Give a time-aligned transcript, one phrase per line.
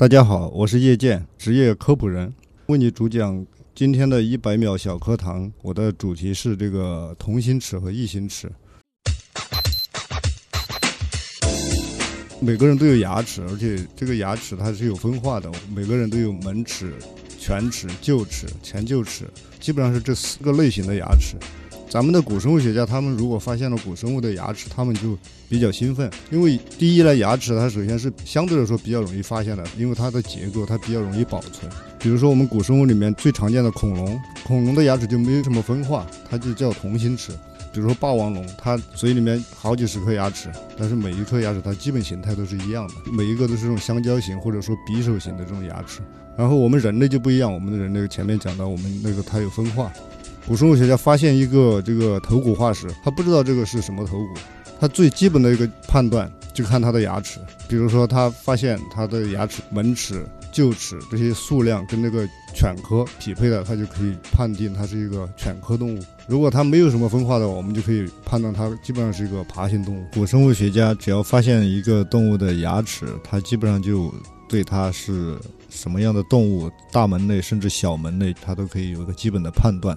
[0.00, 2.32] 大家好，我是叶剑，职业科普人，
[2.68, 5.52] 为你主讲今天的一百秒小课堂。
[5.60, 8.50] 我的主题是这个同心齿和异心齿。
[12.40, 16.94] 每个人都有牙齿，而且这个牙齿它是有分化的，每个人都有门齿、
[17.38, 19.28] 犬齿、臼齿、前臼齿，
[19.60, 21.36] 基本上是这四个类型的牙齿。
[21.90, 25.18] 咱们的古生物学家，他们如果发现了古生物的牙齿，他们就
[25.48, 31.68] 比较兴奋，因为第一呢，牙齿它首先是相对来说比较容易发现的，因为它的结构它比较容易保存。
[31.98, 37.32] 比如说我们古生物里面最常见的恐龙，恐龙的牙齿就没有什么分化，它就叫同心齿。
[37.72, 40.48] 比如说霸王龙，它嘴里面好几十颗牙齿，
[40.78, 45.98] 但是每一颗牙齿它基本形态都是一样的，每一个都是这种香蕉形或者说匕首型的这种牙齿。
[46.38, 49.92] 然后我们人类就不一样，我们的人类前面讲到我们那个它有分化。
[50.46, 54.34] 古生物学家发现一个这个头骨化石，他不知道这个是什么头骨，
[54.80, 57.38] 他最基本的一个判断就看他的牙齿。
[57.68, 66.02] 比如说，他发现他的牙齿门齿、臼齿这些数量跟那个犬科匹配的，他就可以判定它是一个犬科动物。
[66.26, 70.04] 如果它没有什么分化的，我们就可以判断它基本上是一个爬行动物。
[70.12, 74.12] 古生物学家只要发现一个动物的牙齿，它基本上就
[74.48, 75.38] 对它是
[75.68, 79.96] 什么样的动物，大门类甚至小门类，它都可以有一个基本的判断。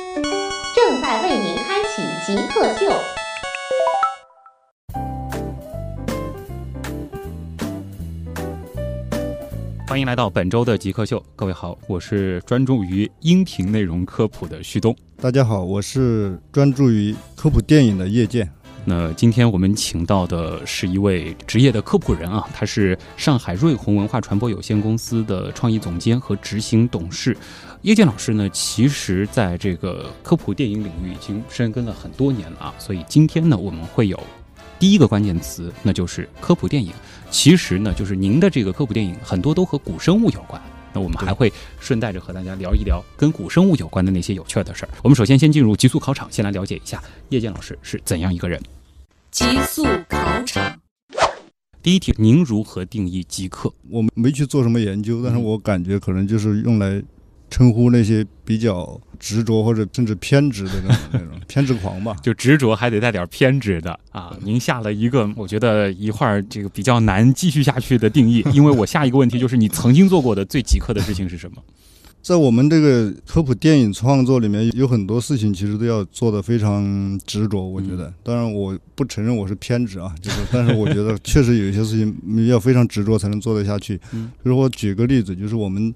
[2.23, 2.85] 极客秀。
[9.87, 14.95] 欢迎来到本周的极客秀，各位好，我是专注于音频内容科普的旭东。
[15.19, 18.47] 大家好，我是专注于科普电影的叶剑。
[18.83, 27.35] 那今天我们请到的是一位职业的科普人啊，他是上海瑞虹文化传播有限公司的创意总监和执行董事。
[27.83, 34.19] 叶剑老师呢，其实在这个科普电影领域已经深耕了很多年了啊，所以今天呢，我们会有
[34.77, 36.93] 第一个关键词，那就是科普电影。
[37.31, 40.61] 其实呢，就是您的这个科普电影很多都和古生物有关。
[40.93, 44.89] 那我们还会顺带着和大家聊一聊跟古生物有关的那些有趣的事儿。
[45.01, 48.61] 我们首先先进入极速考场，先来了解一下叶剑老师是怎样一个人。
[49.31, 50.79] 极速考场，
[51.81, 53.73] 第一题，您如何定义极客？
[53.89, 57.01] 我没去做什么研究，但是我感觉可能就是用来
[57.51, 62.15] 称呼那些比较执着或者甚至偏执的那种那种 偏执狂吧。
[62.23, 64.35] 就执着还得带点偏执的啊！
[64.41, 71.61] 您下了一个，我觉得一会儿这个比较难继续下去的定义， 因为我下一个问题就是你曾经做过的最极客的事情是什么？
[72.21, 77.67] 在我们这个科普电影创作里面，有很多事情其实都要做的非常执着。
[77.67, 83.99] 我觉得，当然我不承认我是偏执啊，就是，但是我觉得确实有一些事情要非常执着才能做得下去。
[84.13, 85.91] 嗯，比如我举个例子，就是我们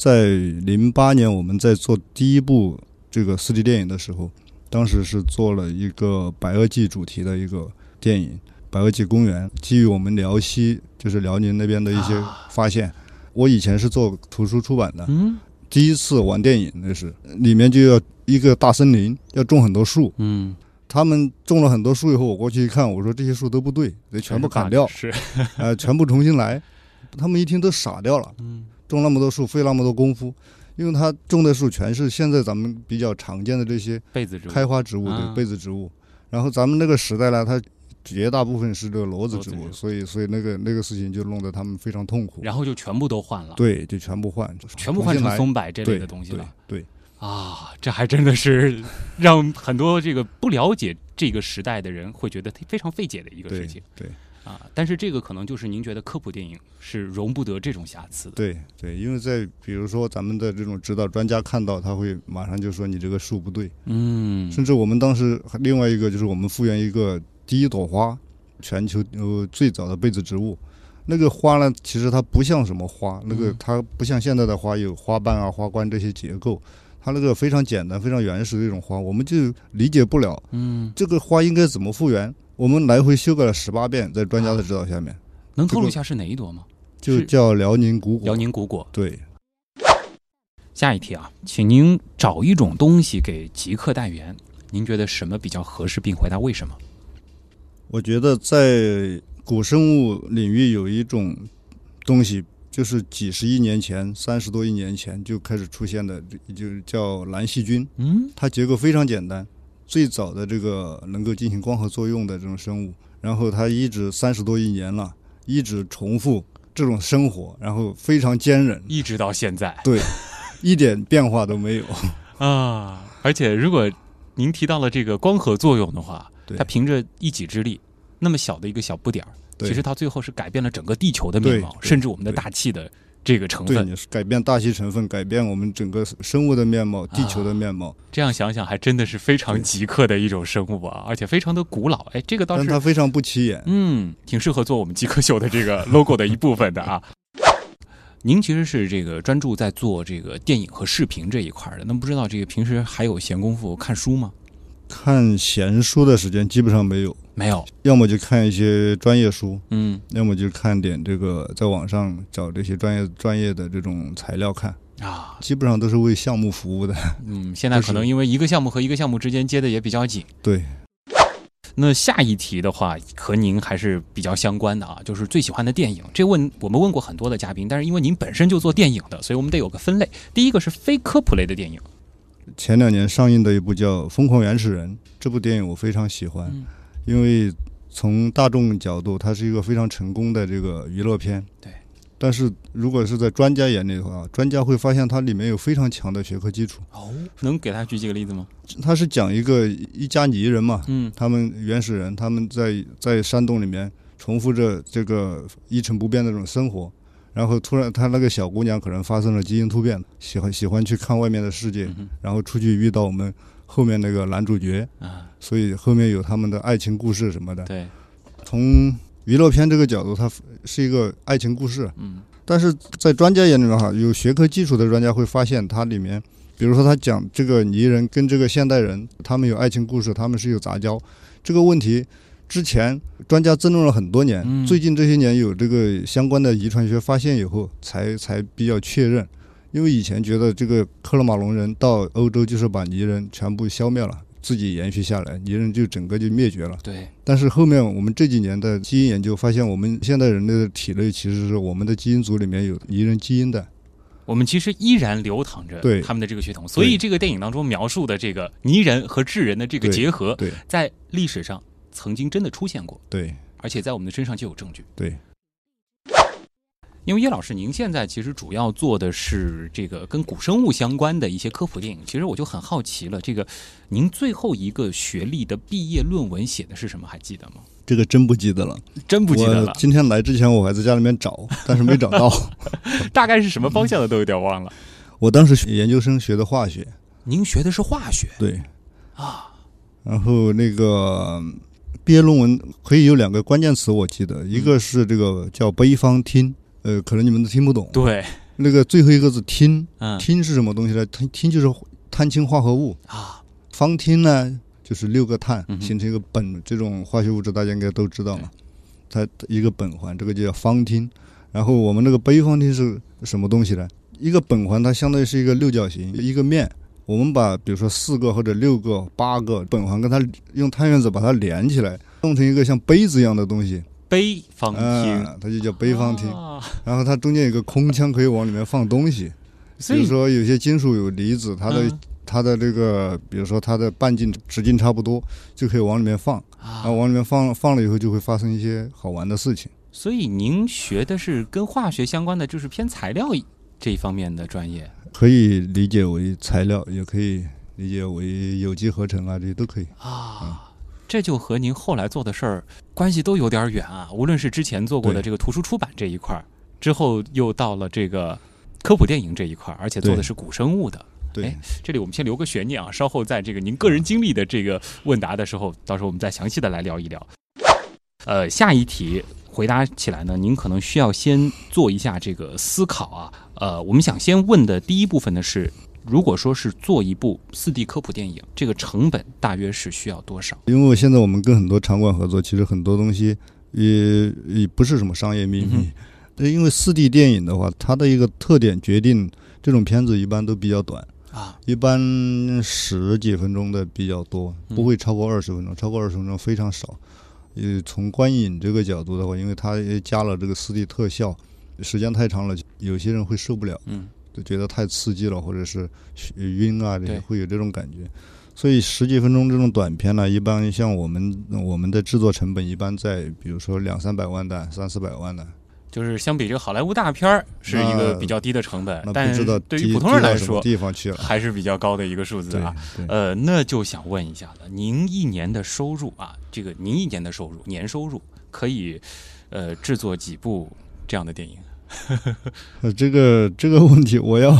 [0.00, 0.28] 在
[0.62, 2.80] 零八年我们在做第一部
[3.10, 4.30] 这个四 D 电影的时候，
[4.70, 8.28] 当时是做了一个白垩纪主题的一个电影
[8.70, 12.18] 《白垩纪公园》，基于我们辽西就是辽宁那边的一些
[12.48, 12.90] 发现。
[13.34, 20.10] 我以前是做图书出版的，嗯第一次玩电影那是里面就要一个大森林，要种很多树。
[20.16, 20.56] 嗯，
[20.88, 25.12] 他们种了很多树以后，我过去一看，我说这些树都不对，得全部砍掉，是，
[25.58, 26.62] 呃，全部重新来。
[27.18, 30.34] 他们一听都傻掉了，嗯种那么多树，费那么多功夫，
[30.76, 34.50] 因为他种的树全是现在咱们比较常见的这些被子植物。
[34.50, 35.32] 开花植物，啊。
[35.32, 35.90] 对，被子植物。
[36.28, 37.60] 然后咱们那个时代呢，它
[38.04, 42.40] 绝大部分是这个裸子植物，所以所以那个那个事情就弄得他们非常痛苦。
[42.42, 46.48] 然后就全部都换了，，对，就全部换，全部换成松柏这类的东西了。
[46.66, 46.86] 对，对
[47.18, 48.82] 啊，这还真的是
[49.18, 53.82] 让很多这个不了解这个时代的人会觉得非常费解的一个事情。
[53.94, 54.08] 对
[54.52, 54.66] 啊。
[54.74, 58.36] 但是这个可能就是您觉得科普电影是容不得这种瑕疵的。
[58.36, 63.70] 对对，因为在比如说咱们的这种指导专家看到，他会马上就说你这个树不对。
[63.84, 68.18] 嗯，甚至我们当时另外一个就是我们复原一个第一朵花，
[68.60, 70.58] 全球呃最早的被子植物。
[71.06, 76.60] 那个花呢，其实它不像什么花，那个嗯它不像现在的花有花瓣啊、花冠这些结构，
[77.02, 82.32] 它那个非常简单、非常原始的一种花，我们就理解不了嗯，这个花应该怎么复原。
[82.60, 85.16] 我们来回修改了十八遍，在专家的指导下面，
[85.54, 86.66] 能透露一下是哪一朵吗？
[87.00, 88.26] 就叫辽宁古果。
[88.26, 88.86] 辽宁古果。
[88.92, 89.18] 对，
[90.74, 94.36] 下一题啊，请您找一种东西给极客代言，
[94.72, 96.76] 您觉得什么比较合适，并回答为什么？
[97.88, 101.34] 我觉得在古生物领域有一种
[102.04, 106.22] 东西，就是几十亿年前、三十多亿年前就开始出现的，
[106.54, 107.88] 就叫蓝细菌。
[107.96, 109.46] 嗯，它结构非常简单，
[109.90, 115.12] 最早的这个能够进行光合作用的这种生物，然后它一直三十多亿年了，
[115.46, 120.00] 一直重复这种生活，然后非常坚韧，一直到现在对，
[120.62, 121.84] 一点变化都没有。
[122.38, 123.04] 啊。
[123.22, 123.90] 而且，如果
[124.36, 127.80] 您提到了这个光合作用的话，对它凭着一己之力，
[128.20, 132.88] 那么小的一个小不点儿，对其实它最后是改变了整个地球的面貌，甚至我们的大气的
[133.22, 133.94] 这个成对，分。
[134.08, 137.94] 改变大气成分，改变我们整个生物的面貌，地球的面貌。
[138.10, 141.98] 这样想想，还真的是非常极客的一种生物啊， 而且非常的古老。
[142.12, 143.62] 哎，这个倒是但是它非常不起眼。
[143.66, 147.02] 嗯，挺适合做我们极客秀的这个 logo 的一部分的啊。
[148.22, 154.30] 您其实是这个专注在做这个电影和视频这一块儿的，那不知道这个平时还有闲工夫看书吗？
[154.90, 166.94] 看闲书的时间基本上没有，没有，要么就看一些专业书，嗯要么就看点这个在网上找这些专业专业的这种材料看，啊，基本上都是为项目服务的。
[167.24, 170.24] 嗯，现在可能因为一个项目和一个项目之间接的也比较紧。
[170.42, 170.64] 对，
[171.76, 176.02] 那下一题的话，和您还是比较相关的啊，就是最喜欢的电影。
[176.12, 180.08] 这问我们问过很多的嘉宾，但是因为您本身就做电影的，所以我们得有个分类。
[180.34, 181.80] 第一个是非科普类的电影，
[182.56, 186.66] 前两年上映的一部叫《疯狂原始人》，这部电影我非常喜欢，嗯
[187.06, 187.52] 因为
[187.88, 191.44] 从大众角度，它是一个非常成功的这个娱乐片。
[191.60, 191.72] 对。
[192.18, 196.82] 但是如果是在专家眼里的话，专家会发现它里面有非常强的学科基础。
[196.92, 197.10] 哦，
[197.40, 198.46] 能给他举几个例子吗？
[198.82, 206.92] 他是讲一个一家泥人嘛，嗯他们原始人他们在在山洞里面重复着这个一成不变的这种生活，
[207.32, 211.88] 然后突然她那个小姑娘可能发生了基因突变，喜欢喜欢去看外面的世界，
[212.20, 213.32] 然后出去遇到我们
[213.66, 217.64] 后面那个男主角，啊，所以后面有他们的爱情故事什么的。
[217.64, 217.86] 对，
[218.44, 218.94] 从
[219.24, 220.30] 娱乐片这个角度，它
[220.64, 222.22] 是一个爱情故事，嗯。
[222.42, 226.20] 但是在专家眼里面哈，有学科基础的专家会发现它里面，
[226.58, 231.00] 比如说他讲这个泥人跟这个现代人，他们有爱情故事，他们是有杂交，
[231.44, 232.04] 这个问题
[232.50, 239.26] 之前专家争论了很多年，嗯最近这些年有这个相关的遗传学发现以后，才才比较确认。
[239.70, 244.10] 因为以前觉得这个克罗马龙人到欧洲就是把泥人全部消灭了，
[244.42, 246.76] 自己延续下来，泥人就整个就灭绝了。
[246.82, 253.64] 对，但是后面我们这几年的基因研究发现，我们现代人类的体内其实是我们的基因组里面有泥人基因的。
[254.24, 264.84] 我们其实依然流淌着对他们的这个血统，所以这个电影当中描述的这个泥人和智人的这个结合，对在历史上曾经真的出现过，对而且在我们的身上就有证据。
[264.96, 265.16] 对，
[267.04, 272.00] 因为叶老师，您现在其实主要做的是这个跟古生物相关的一些科普电影。
[272.04, 273.46] 其实我就很好奇了，这个
[273.88, 277.06] 您最后一个学历的毕业论文写的是什么？
[277.06, 277.62] 还记得吗？
[277.84, 278.78] 这个真不记得了，
[279.08, 282.30] 真不记得了，今天来之前我还在家里面找，但是没找到。
[283.12, 284.72] 大概是什么方向的都有点忘了。
[285.18, 286.86] 我当时学研究生学的化学，
[287.24, 288.62] 您学的是化学对，
[289.14, 289.52] 啊？
[290.04, 291.42] 然后那个
[292.10, 296.52] 毕业论文可以有两个关键词，我记得，一个是这个叫北方听，
[296.82, 297.88] 呃，可能你们都听不懂。
[297.92, 298.24] 对，
[298.56, 301.06] 那个最后一个字听，嗯听是什么东西呢？
[301.06, 301.72] 听听就是
[302.10, 303.40] 碳氢化合物，啊，
[303.70, 308.50] 方烃呢，就是六个碳形成一个苯，这种化学物质大家应该都知道嘛。
[309.08, 311.08] 它一个苯环，这个就叫方烃。
[311.52, 313.86] 然后我们那个杯方烃是什么东西呢？
[314.18, 316.68] 一个苯环它相当于是一个六角形，一个面。
[317.10, 320.24] 我们把比如说四个或者六个、八个苯环跟它
[320.54, 326.28] 用碳原子把它连起来，弄成一个像杯子一样的东西，杯方啊、听，它就叫杯方烃。
[326.30, 326.64] 啊。
[326.84, 329.32] 然后它中间有个空腔，可以往里面放东西。
[329.78, 331.98] 所以比如说有些金属有离子，它的、嗯。
[332.26, 335.20] 它的这个，比如说它的半径直径差不多，
[335.56, 339.68] 就可以往里面放，然啊后，往里面放放了以后，就会发生一些好玩的事情。
[339.90, 343.30] 所以您学的是跟化学相关的，就是偏材料
[343.80, 347.44] 这一方面的专业可以理解为材料，也可以
[347.76, 349.86] 理解为有机合成啊，这些都可以。
[349.98, 350.66] 啊。
[351.08, 352.64] 这就和您后来做的事儿
[352.94, 354.08] 关系都有点远啊。
[354.12, 356.44] 无论是之前做过的这个图书出版这一块儿，
[356.80, 358.38] 之后又到了这个
[358.82, 361.04] 科普电影这一块儿，而且做的是古生物的。
[361.32, 367.26] 对哎，这里我们先留个悬念啊，稍后在这个您个人经历的这个问答的时候，到时候我们再详细的来聊一聊。
[368.24, 369.20] 呃，下一题
[369.52, 373.32] 回答起来呢，您可能需要先做一下这个思考啊。
[373.54, 375.70] 呃，我们想先问的第一部分呢是，
[376.06, 380.56] 如果说是做一部四 D 科普电影，这个成本大约是需要多少？
[380.66, 383.36] 因为我现在我们跟很多场馆合作，其实很多东西
[383.72, 385.90] 也也不是什么商业秘嗯密。
[386.36, 389.30] 对，因为四 D 电影的话，它的一个特点决定
[389.62, 391.06] 这种片子一般都比较短。
[391.32, 392.00] 啊，一般
[392.60, 396.98] 十几分钟的比较多，嗯不会超过二十分钟，超过二十分钟非常少。
[397.54, 401.36] 呃，从观影这个角度的话，因为它加了这个四 D 特效，
[401.80, 405.88] 时间太长了，有些人会受不了，嗯，就觉得太刺激了，或者是
[406.36, 408.08] 呃晕啊，这些会有这种感觉。
[408.54, 415.46] 所以十几分钟这种短片呢，一般像我们我们的制作成本一般在比如说两三百万的、三四百万的，
[415.90, 421.16] 就是相比这个好莱坞大片儿是一个比较低的成本，但不知道低对于普通人来说地方去了。
[421.16, 422.74] 还是比较高的一个数字啊。
[423.08, 429.00] 呃，那就想问一下了，您一年的收入啊，这个您一年的收入年收入可以
[429.50, 430.70] 呃制作几部
[431.08, 431.56] 这样的电影？
[432.82, 434.56] 呃， 这个这个问题，我要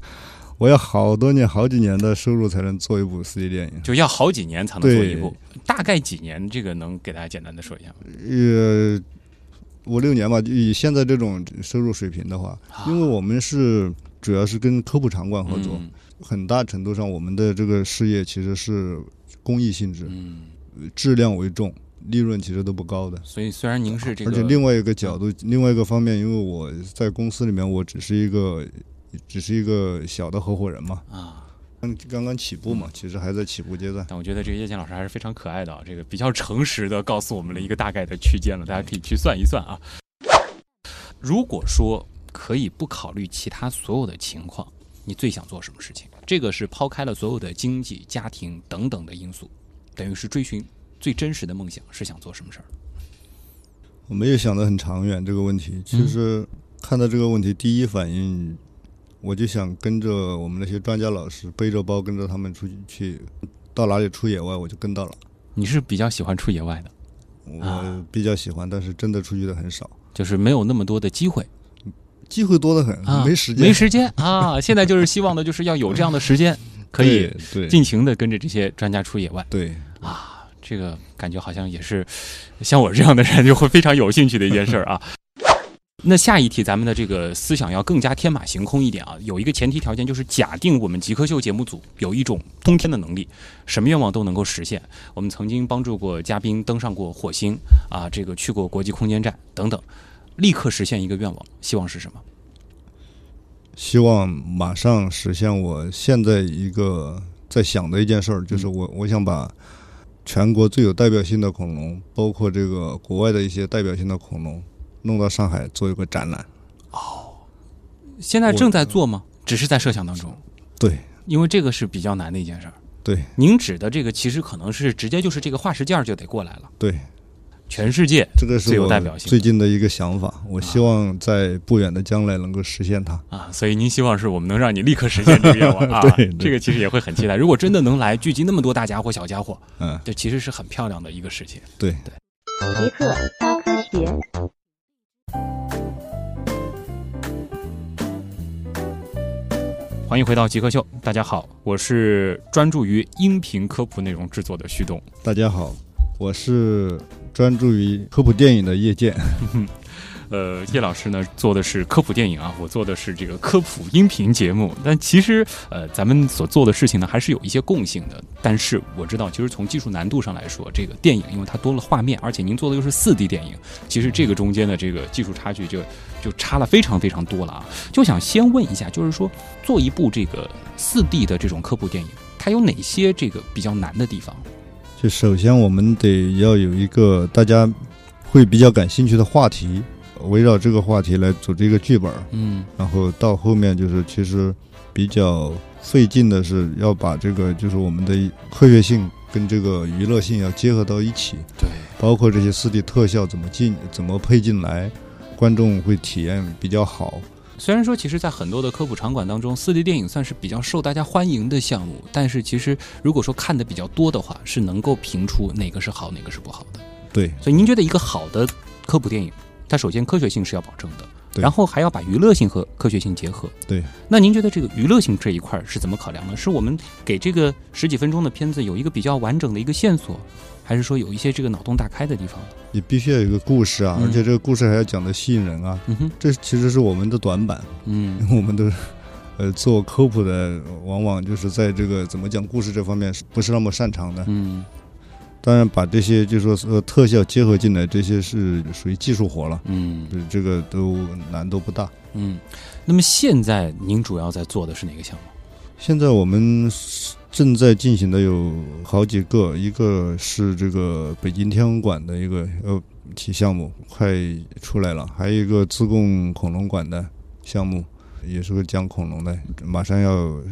[0.58, 3.82] 我要好多年、好几年的收入才能做一部 4D 电影。
[3.82, 6.48] 就要好几年才能做一部，大概几年？
[6.50, 7.94] 这个能给大家简单的说一下吗？
[8.28, 9.00] 呃，
[9.86, 15.90] 五六年吧，以现在这种收入水平的话，因为我们是主要是跟科普场馆合作，嗯。
[16.18, 18.98] 很大程度上我们的这个事业其实是
[19.42, 20.08] 公益性质，
[20.94, 21.70] 质量为重，
[22.06, 23.20] 利润其实都不高的。
[23.22, 28.66] 所以虽然您是这个，而且另外一个角度，另外一个方面，因为我在公司里面，我只是一个
[29.28, 31.45] 只是一个小的合伙人嘛，啊。
[31.80, 34.04] 刚刚刚起步嘛，其实还在起步阶段。
[34.08, 39.78] 但我觉得这个叶健老师还是非常可爱的啊，这个比较诚实的告诉我们了一个大概的区间了，大家可以去算一算啊。
[41.20, 44.66] 如果说可以不考虑其他所有的情况，
[45.04, 46.08] 你最想做什么事情？
[46.26, 49.50] 这个是抛开了所有的经济、家庭等等的因素，
[49.94, 50.64] 等于是追寻
[50.98, 52.64] 最真实的梦想是想做什么事儿？
[54.08, 55.82] 我没有想得很长远这个问题。
[55.84, 56.46] 其实
[56.80, 58.56] 看到这个问题，第一反应
[59.26, 63.20] 我就想跟着我们那些专家老师，背着包跟着他们出去去，
[63.74, 65.10] 到哪里出野外我就跟到了。
[65.52, 66.90] 你是比较喜欢出野外的，
[67.44, 71.44] 我比较喜欢，但是真的出去的很少，就是没有那么多的机会
[72.28, 74.60] 机会多得很，啊，没时间，没时间啊。
[74.60, 76.56] 现在就是希望的就是要有这样的时间，
[76.92, 77.28] 可以
[77.68, 79.44] 尽情的跟着这些专家出野外。
[79.50, 79.74] 对。
[80.00, 82.06] 啊，这个感觉好像也是
[82.60, 85.02] 像我这样的人就会非常有兴趣的一件事儿啊。
[86.04, 89.16] 那下一题，咱们的这个思想要更加天马行空一点啊。
[89.22, 93.26] 有一个前提条件，就是假定我们极客秀节目组有一种通天的能力，
[93.64, 94.80] 什么愿望都能够实现。
[95.14, 97.58] 我们曾经帮助过嘉宾登上过火星
[97.90, 99.82] 啊，这个去过国际空间站等等，
[100.36, 102.20] 立刻实现一个愿望，希望是什么？
[103.74, 109.50] 希望马上实现我现在一个在想的一件事儿，就是我我想把
[110.26, 114.62] 全国最有代表性的恐龙，包括这个国外的一些代表性的恐龙，
[115.06, 116.44] 弄到上海做一个展览。
[116.90, 117.22] 哦
[118.18, 119.22] 现在正在做吗？
[119.44, 120.34] 只是在设想当中，
[120.78, 122.72] 对因为这个是比较难的一件事儿。
[123.04, 126.98] 对您指的这个其实可能是直接就是这个化石件儿就得过来了，对，
[127.68, 133.22] 全世界这个是我有代表性最近的一个想法，我希望在不远的将来能够实现它。
[133.28, 136.00] 啊，所以您希望是我们能让你立刻实现这个愿望 啊？
[136.16, 137.36] 对对这个其实也会很期待。
[137.36, 141.60] 如果真的能来聚集那么多大家伙、小家伙，嗯，这其实是很漂亮的一个事情。
[141.78, 142.14] 对对。
[142.80, 144.20] 极客高科学。
[150.08, 155.02] 欢迎回到极客秀，大家好，我是专注于音频科普内容制作的徐东。
[155.24, 155.74] 大家好，
[156.16, 156.96] 我是
[157.34, 159.12] 专注于科普电影的叶剑。
[160.28, 164.74] 呃，叶老师呢做的是科普电影啊，我做的是这个科普音频节目。
[164.84, 168.22] 但其实，呃，咱们所做的事情呢，还是有一些共性的。
[168.42, 173.54] 但是我知道，其实从技术难度上来说，这个电影因为它多了画面，而且您做的又是四 D 电影，
[173.88, 175.80] 其实这个中间的这个技术差距就
[176.22, 177.64] 就差了非常非常多了啊。
[177.92, 179.30] 就想先问一下，就是说
[179.62, 184.34] 做一部这个四 D 的这种科普电影，它有哪些这个比较难的地方？
[185.00, 187.70] 就首先我们得要有一个大家
[188.24, 189.82] 会比较感兴趣的话题，
[190.22, 194.54] 围绕这个话题来组织一个剧本，嗯然后到后面就是其实
[194.92, 201.68] 比较费劲的是要把这个就是我们的科学性跟这个娱乐性要结合到一起，对，
[201.98, 204.90] 包括这些四 D 特效怎么进怎么配进来，
[205.36, 207.20] 观众会体验比较好。
[207.58, 216.80] 虽然说，其实，在很多的科普场馆当中，四 D 电影算是比较受大家欢迎的项目，但是其实如果说看的比较多的话，是能够评出哪个是好，哪个是不好的。
[217.14, 218.46] 对，所以，您觉得一个好的
[218.86, 219.32] 科普电影，
[219.68, 223.48] 它首先科学性是要保证的，然后还要把娱乐性和科学性结合。
[223.66, 226.36] 对，那您觉得这个娱乐性这一块是怎么考量呢？
[226.36, 230.20] 是我们给这个十几分钟的片子有一个比较完整的一个线索，
[230.64, 232.40] 还是说有一些这个脑洞大开的地方？
[232.72, 237.60] 你必须要有一个故事啊，嗯而且这个故事还要讲的吸引人啊，嗯哼，这其实是我们的短板。
[237.86, 238.76] 嗯 我们都是，
[239.38, 244.24] 呃，做科普的，往往就是在这个怎么讲故事这方面是不是那么擅长的。
[244.28, 244.64] 嗯
[245.46, 250.98] 当然，把这些就说呃特效结合进来，这些是属于技术活了，嗯这个都
[251.30, 251.88] 难度不大。
[252.14, 252.36] 嗯。
[252.84, 255.22] 那么现在您主要在做的是哪个项目？
[255.78, 256.68] 现在我们
[257.30, 262.82] 正在进行的有好几个，一个是这个北京天文馆的一个呃
[263.14, 264.12] 体项目，快
[264.60, 267.06] 出来了；还有一个自贡恐龙馆的
[267.44, 267.84] 项目，
[268.26, 270.42] 也是个讲恐龙的，马上要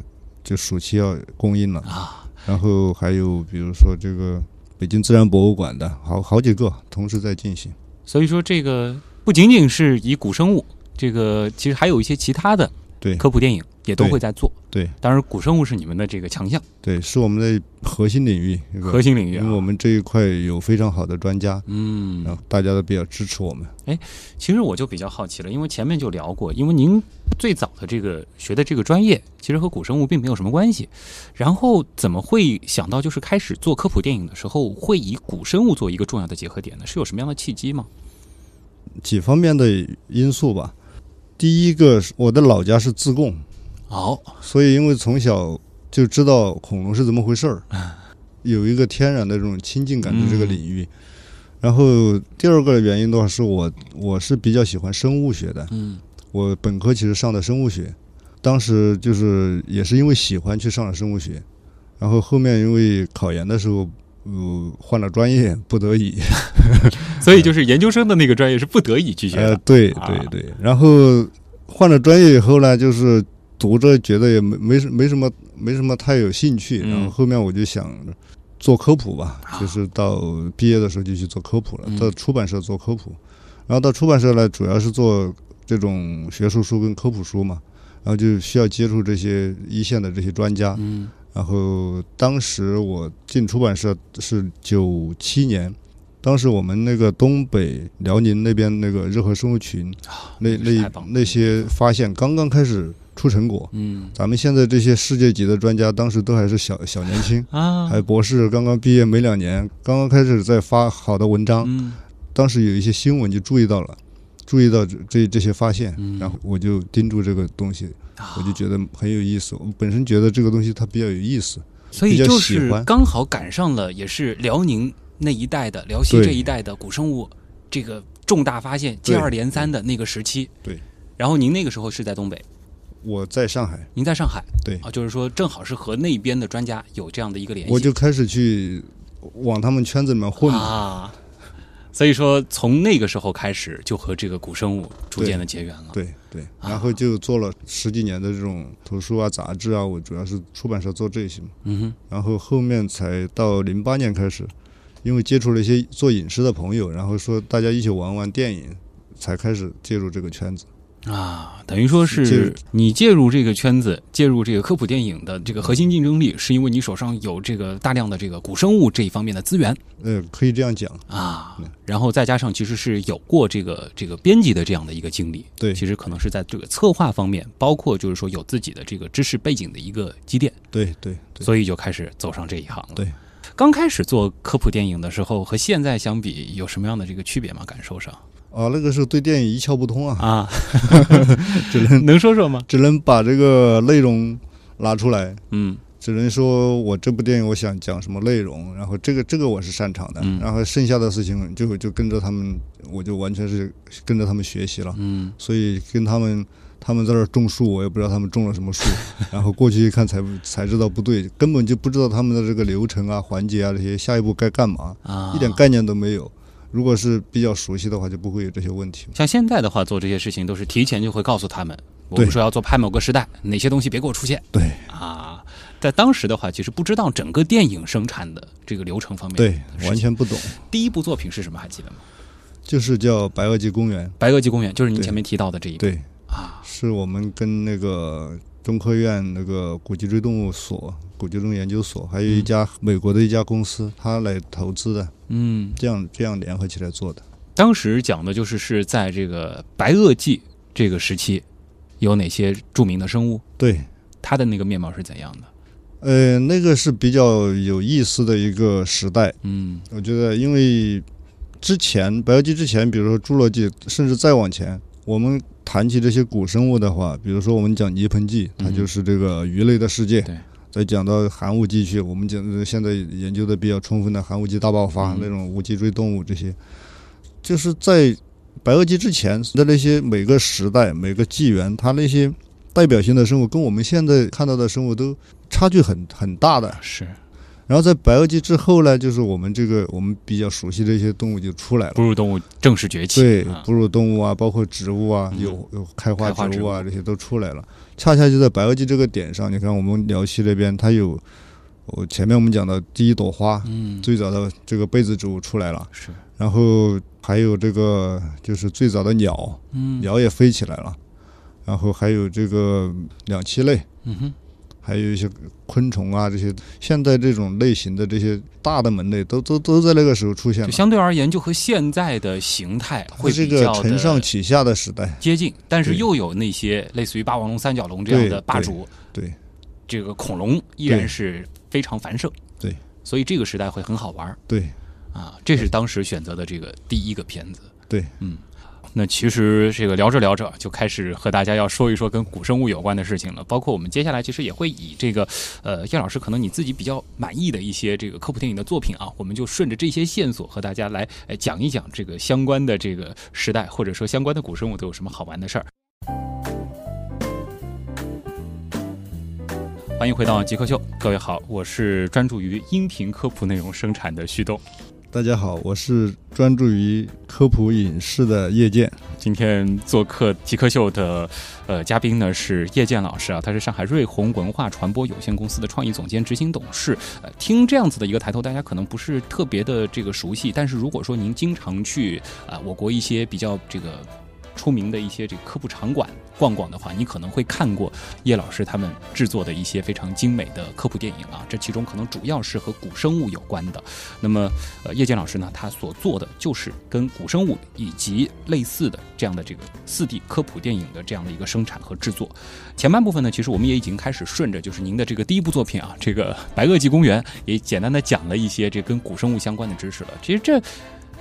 [0.44, 2.30] 就暑期要供应了啊。
[2.46, 4.40] 然后还有比如说这个
[4.84, 7.72] 北京自然博物馆的，好好几个同时在进行。
[8.04, 10.62] 所以说，这个不仅仅是以古生物，
[10.94, 14.50] 这个其实还有一些其他的对科普电影也都会在做。
[14.70, 19.42] 对，当然古生物是你们的这个强项，对，是我们的核心领域，核心领域、啊。
[19.42, 23.66] 因为我们这一块有非常好的专家，嗯，然后大家都比较支持我们。
[24.36, 27.00] 其实我就比较好奇了，因为前面就聊过，因为您
[27.38, 30.88] 最早的这个学的这个专业，其实和古生物并没有什么关系，
[31.34, 36.86] 然后怎么会想到就是开始做科普电影的时候，会以古生物做一个重要的结合点呢？
[36.86, 37.86] 是有什么样的契机吗？
[39.02, 40.74] 几方面的因素吧。
[41.36, 43.34] 第一个，我的老家是自贡，
[43.94, 45.58] 哦，所以因为从小
[45.90, 47.62] 就知道恐龙是怎么回事儿，
[48.42, 50.86] 有一个天然的这种亲近感对这个领域。
[51.60, 55.96] 然后第二个原因的话，是我我是比较喜欢生物学的，嗯。
[56.32, 57.94] 我本科其实上的生物学，
[58.42, 61.40] 当时就是也是因为喜欢去上了生物学，
[61.96, 63.88] 然后后面因为考研的时候，
[64.24, 66.16] 呃，换了专业，不得已，
[67.22, 70.08] 所以就是研究生的那个专业是不得已去学呃的，，对啊。
[70.08, 71.24] 对对，然后
[71.66, 73.24] 换了专业以后呢，就是
[73.64, 76.90] 读着觉得也没没什没什么没什么太有兴趣，嗯。
[76.90, 77.90] 然后后面我就想
[78.60, 79.58] 做科普吧，啊。
[79.58, 80.20] 就是到
[80.54, 81.98] 毕业的时候就去做科普了，嗯。
[81.98, 83.10] 到出版社做科普，
[83.66, 87.62] 然后到出版社呢，主要是做这种学术书跟科普书嘛，
[88.02, 91.08] 然后就需要接触这些一线的这些专家，嗯。
[91.32, 95.74] 然后当时我进出版社是九七年，
[96.20, 99.90] 当时我们那个东北辽宁那边那个热河生物群，
[100.40, 100.50] 那
[100.82, 103.68] 啊那那些发现刚刚开始出成果。
[103.72, 111.64] 嗯咱们现在这些世界级的专家，当时都还是小小年轻， 啊，还博士刚刚毕业没两年，刚刚开始在发好的文章。
[111.66, 111.92] 嗯
[112.32, 113.96] 当时有一些新闻就注意到了，
[114.44, 119.54] 注意到这这这些发现嗯，然后我就盯住这个东西，啊我就觉得很有意思。
[119.54, 121.60] 我本身觉得这个东西它比较有意思，
[121.92, 127.30] 所以就是刚好赶上了，也是辽宁那一带的辽西这一带的古生物
[127.70, 130.50] 这个重大发现接二连三的那个时期。
[130.60, 130.76] 对。
[131.16, 132.44] 然后您那个时候是在东北，
[133.04, 133.86] 我在上海。
[133.94, 137.72] 您在上海，对啊，就是说正好是和那边的专家有这样的一个联系。
[137.72, 138.82] 我就开始去
[139.34, 140.52] 往他们圈子里面混。
[140.52, 141.14] 啊，
[141.92, 145.90] 所以说从那个时候开始就和这个古生物逐渐的结缘了。
[145.92, 151.48] 对对，啊然后就做了十几年的这种图书啊、杂志啊，我主要是出版社做这些嘛。
[151.64, 154.46] 嗯哼，然后后面才到零八年开始，
[155.02, 158.76] 因为接触了一些做影视的朋友，然后说大家一起玩玩电影，
[159.16, 160.64] 才开始介入这个圈子。
[161.06, 169.76] 啊，等于说是你介入这个圈子，介入这个科普电影的这个核心竞争力，是因为你手上有这个大量的这个古生物这一方面的资源。
[170.02, 170.90] 呃，可以这样讲。
[171.06, 175.74] 啊嗯，然后再加上其实是有过这个这个编辑的这样的一个经历，对。
[175.74, 182.94] 其实可能是在这个策划方面，包括就是说有自己的这个知识背景的一个积淀，对对对，所以就开始走上这一行了。
[182.94, 183.12] 对，
[183.54, 187.62] 刚开始做科普电影的时候和现在相比，有什么样的这个区别吗？
[187.66, 188.14] 感受上
[188.54, 190.48] 啊，那个时候对电影一窍不通啊，啊，
[191.72, 192.60] 只能 能说说吗？
[192.68, 194.38] 只能把这个内容
[194.78, 195.76] 拿出来，嗯。
[196.00, 200.38] 只能说我这部电影我想讲什么内容，然后这个这个我是擅长的，嗯。
[200.38, 202.60] 然后剩下的事情就就跟着他们，
[202.92, 203.72] 我就完全是
[204.04, 205.32] 跟着他们学习了，嗯。
[205.38, 206.44] 所以跟他们
[206.78, 208.82] 他们在那儿种树，我也不知道他们种了什么树，
[209.32, 216.30] 然后过去一看才才知道不对，根本就不知道他们的这个流程啊、环节啊这些，下一步该干嘛，啊，一点概念都没有。
[216.74, 219.06] 如果是比较熟悉的话，就不会有这些问题。
[219.14, 225.40] 像现在的话，做这些事情都是提前就会告诉他们，我们说要做拍某个时代，哪些东西别给我出现对啊。
[225.80, 229.36] 在当时的话，其实不知道整个电影生产的这个流程方面。
[229.36, 229.94] 对，完。
[229.94, 230.36] 全不懂，
[230.68, 231.56] 第一部作品是什么？
[231.60, 231.98] 还记得吗？
[232.64, 234.10] 就是叫白垩纪公园。
[234.18, 236.60] 白垩纪公园，就是您前面提到的这一个对，啊。
[236.64, 247.22] 是我们跟那个中科院那个古脊椎动物所、古脊椎研究所，还有一家美国的一家公司，他来投资的，嗯，这样这样联合起来做的。
[247.54, 250.40] 当时讲的就是是在这个白垩纪
[250.72, 251.42] 这个时期，
[251.98, 253.82] 有哪些著名的生物，对，
[254.22, 255.46] 它的那个面貌是怎样的？
[256.00, 259.32] 呃，那个是比较有意思的一个时代。
[259.42, 261.02] 嗯我觉得，因为
[261.60, 270.20] 之前白垩纪之前，比如说侏罗纪，甚至再往前，我们谈起这些古生物的话，比如说我们讲泥盆纪，它嗯就是这个鱼类的世界。
[270.22, 270.36] 对。
[270.70, 276.52] 再讲到寒武纪去，我们讲的现在研究的比较充分的寒武纪大爆发、嗯那种无脊椎动物这些，
[277.40, 278.12] 就是在
[278.64, 282.28] 白垩纪之前的那些每个时代、每个纪元，它那些
[282.72, 285.16] 代表性的生物跟我们现在看到的生物都
[285.48, 286.76] 差距很很大的。
[286.80, 287.06] 是
[287.66, 291.94] 然后在白垩纪之后呢，就是我们这个我们比较熟悉的一些动物就出来了。
[291.94, 292.02] 哺。
[292.02, 293.22] 乳动物正式崛起。
[293.22, 295.40] 对啊，哺乳动物啊，包括植物啊，嗯。
[295.40, 297.66] 有有开花植物啊，这些都出来了。
[297.96, 301.18] 恰恰就在白垩纪这个点上，你看我们辽西那边，它有
[301.86, 306.10] 我前面我们讲的第一朵花，嗯，最早的这个被子植物出来了，是。
[306.36, 310.00] 然后还有这个就是最早的鸟，嗯。
[310.02, 310.94] 鸟也飞起来了，
[311.64, 312.92] 然后还有这个
[313.26, 314.34] 两栖类，嗯哼
[314.86, 315.26] 还有一些
[315.64, 320.66] 昆虫啊，这些现在这种类型的这些大的门类都都都在那个时候出现了。
[320.68, 329.32] 就相对而言，就和现在的形态会比较承上启下的时代，接近，但是又有那些类似于霸王龙、三角龙这样的霸主，对
[329.88, 332.30] 这个恐龙依然是非常繁盛。
[332.60, 334.68] 对，所以这个时代会很好玩儿对
[335.14, 335.38] 啊。
[335.42, 337.60] 这是当时选择的这个第一个片子。
[337.88, 338.36] 对，嗯。
[338.96, 345.26] 那其实这个聊着聊着就开始和大家要说一说跟古生物有关的事情了，包括我们接下来其实也会以这个
[345.64, 351.08] 呃叶老师可能你自己比较满意的一些这个科普电影的作品啊，我们就顺着这些线索和大家来
[351.40, 355.66] 讲一讲这个相关的这个时代或者说相关的古生物都有什么好玩的事儿。
[359.98, 364.60] 欢迎回到极客秀，各位好，我是专注于音频科普内容生产的旭东。
[365.14, 368.90] 大家好，我是专注于科普影视的叶剑。
[369.16, 371.30] 今天做客极客秀的
[371.68, 376.98] 呃嘉宾呢是叶剑老师啊，他是上海瑞虹文化传播有限公司的创意总监、执行董事。
[377.22, 384.00] 呃，听这样子的一个抬头，大家可能不是特别的这个熟悉，但是如果说您经常去啊、我国一些比较这个
[384.54, 393.82] 出名的一些这个科普场馆逛逛的话，你可能会看过叶老师他们制作的一些非常精美的科普电影啊，这其中可能主要是和古生物有关的。
[394.20, 394.50] 那么，
[394.84, 402.28] 呃，叶剑老师呢，他所做的就是跟古生物以及类似的这样的这个四 D 科普电影的这样的一个生产和制作。
[402.76, 410.10] 前半部分呢，其实我们也已经开始顺着就是您的这个第一部作品啊，这个《白垩纪公园》也简单的讲了一些这跟古生物相关的知识了。
[410.20, 410.60] 其实这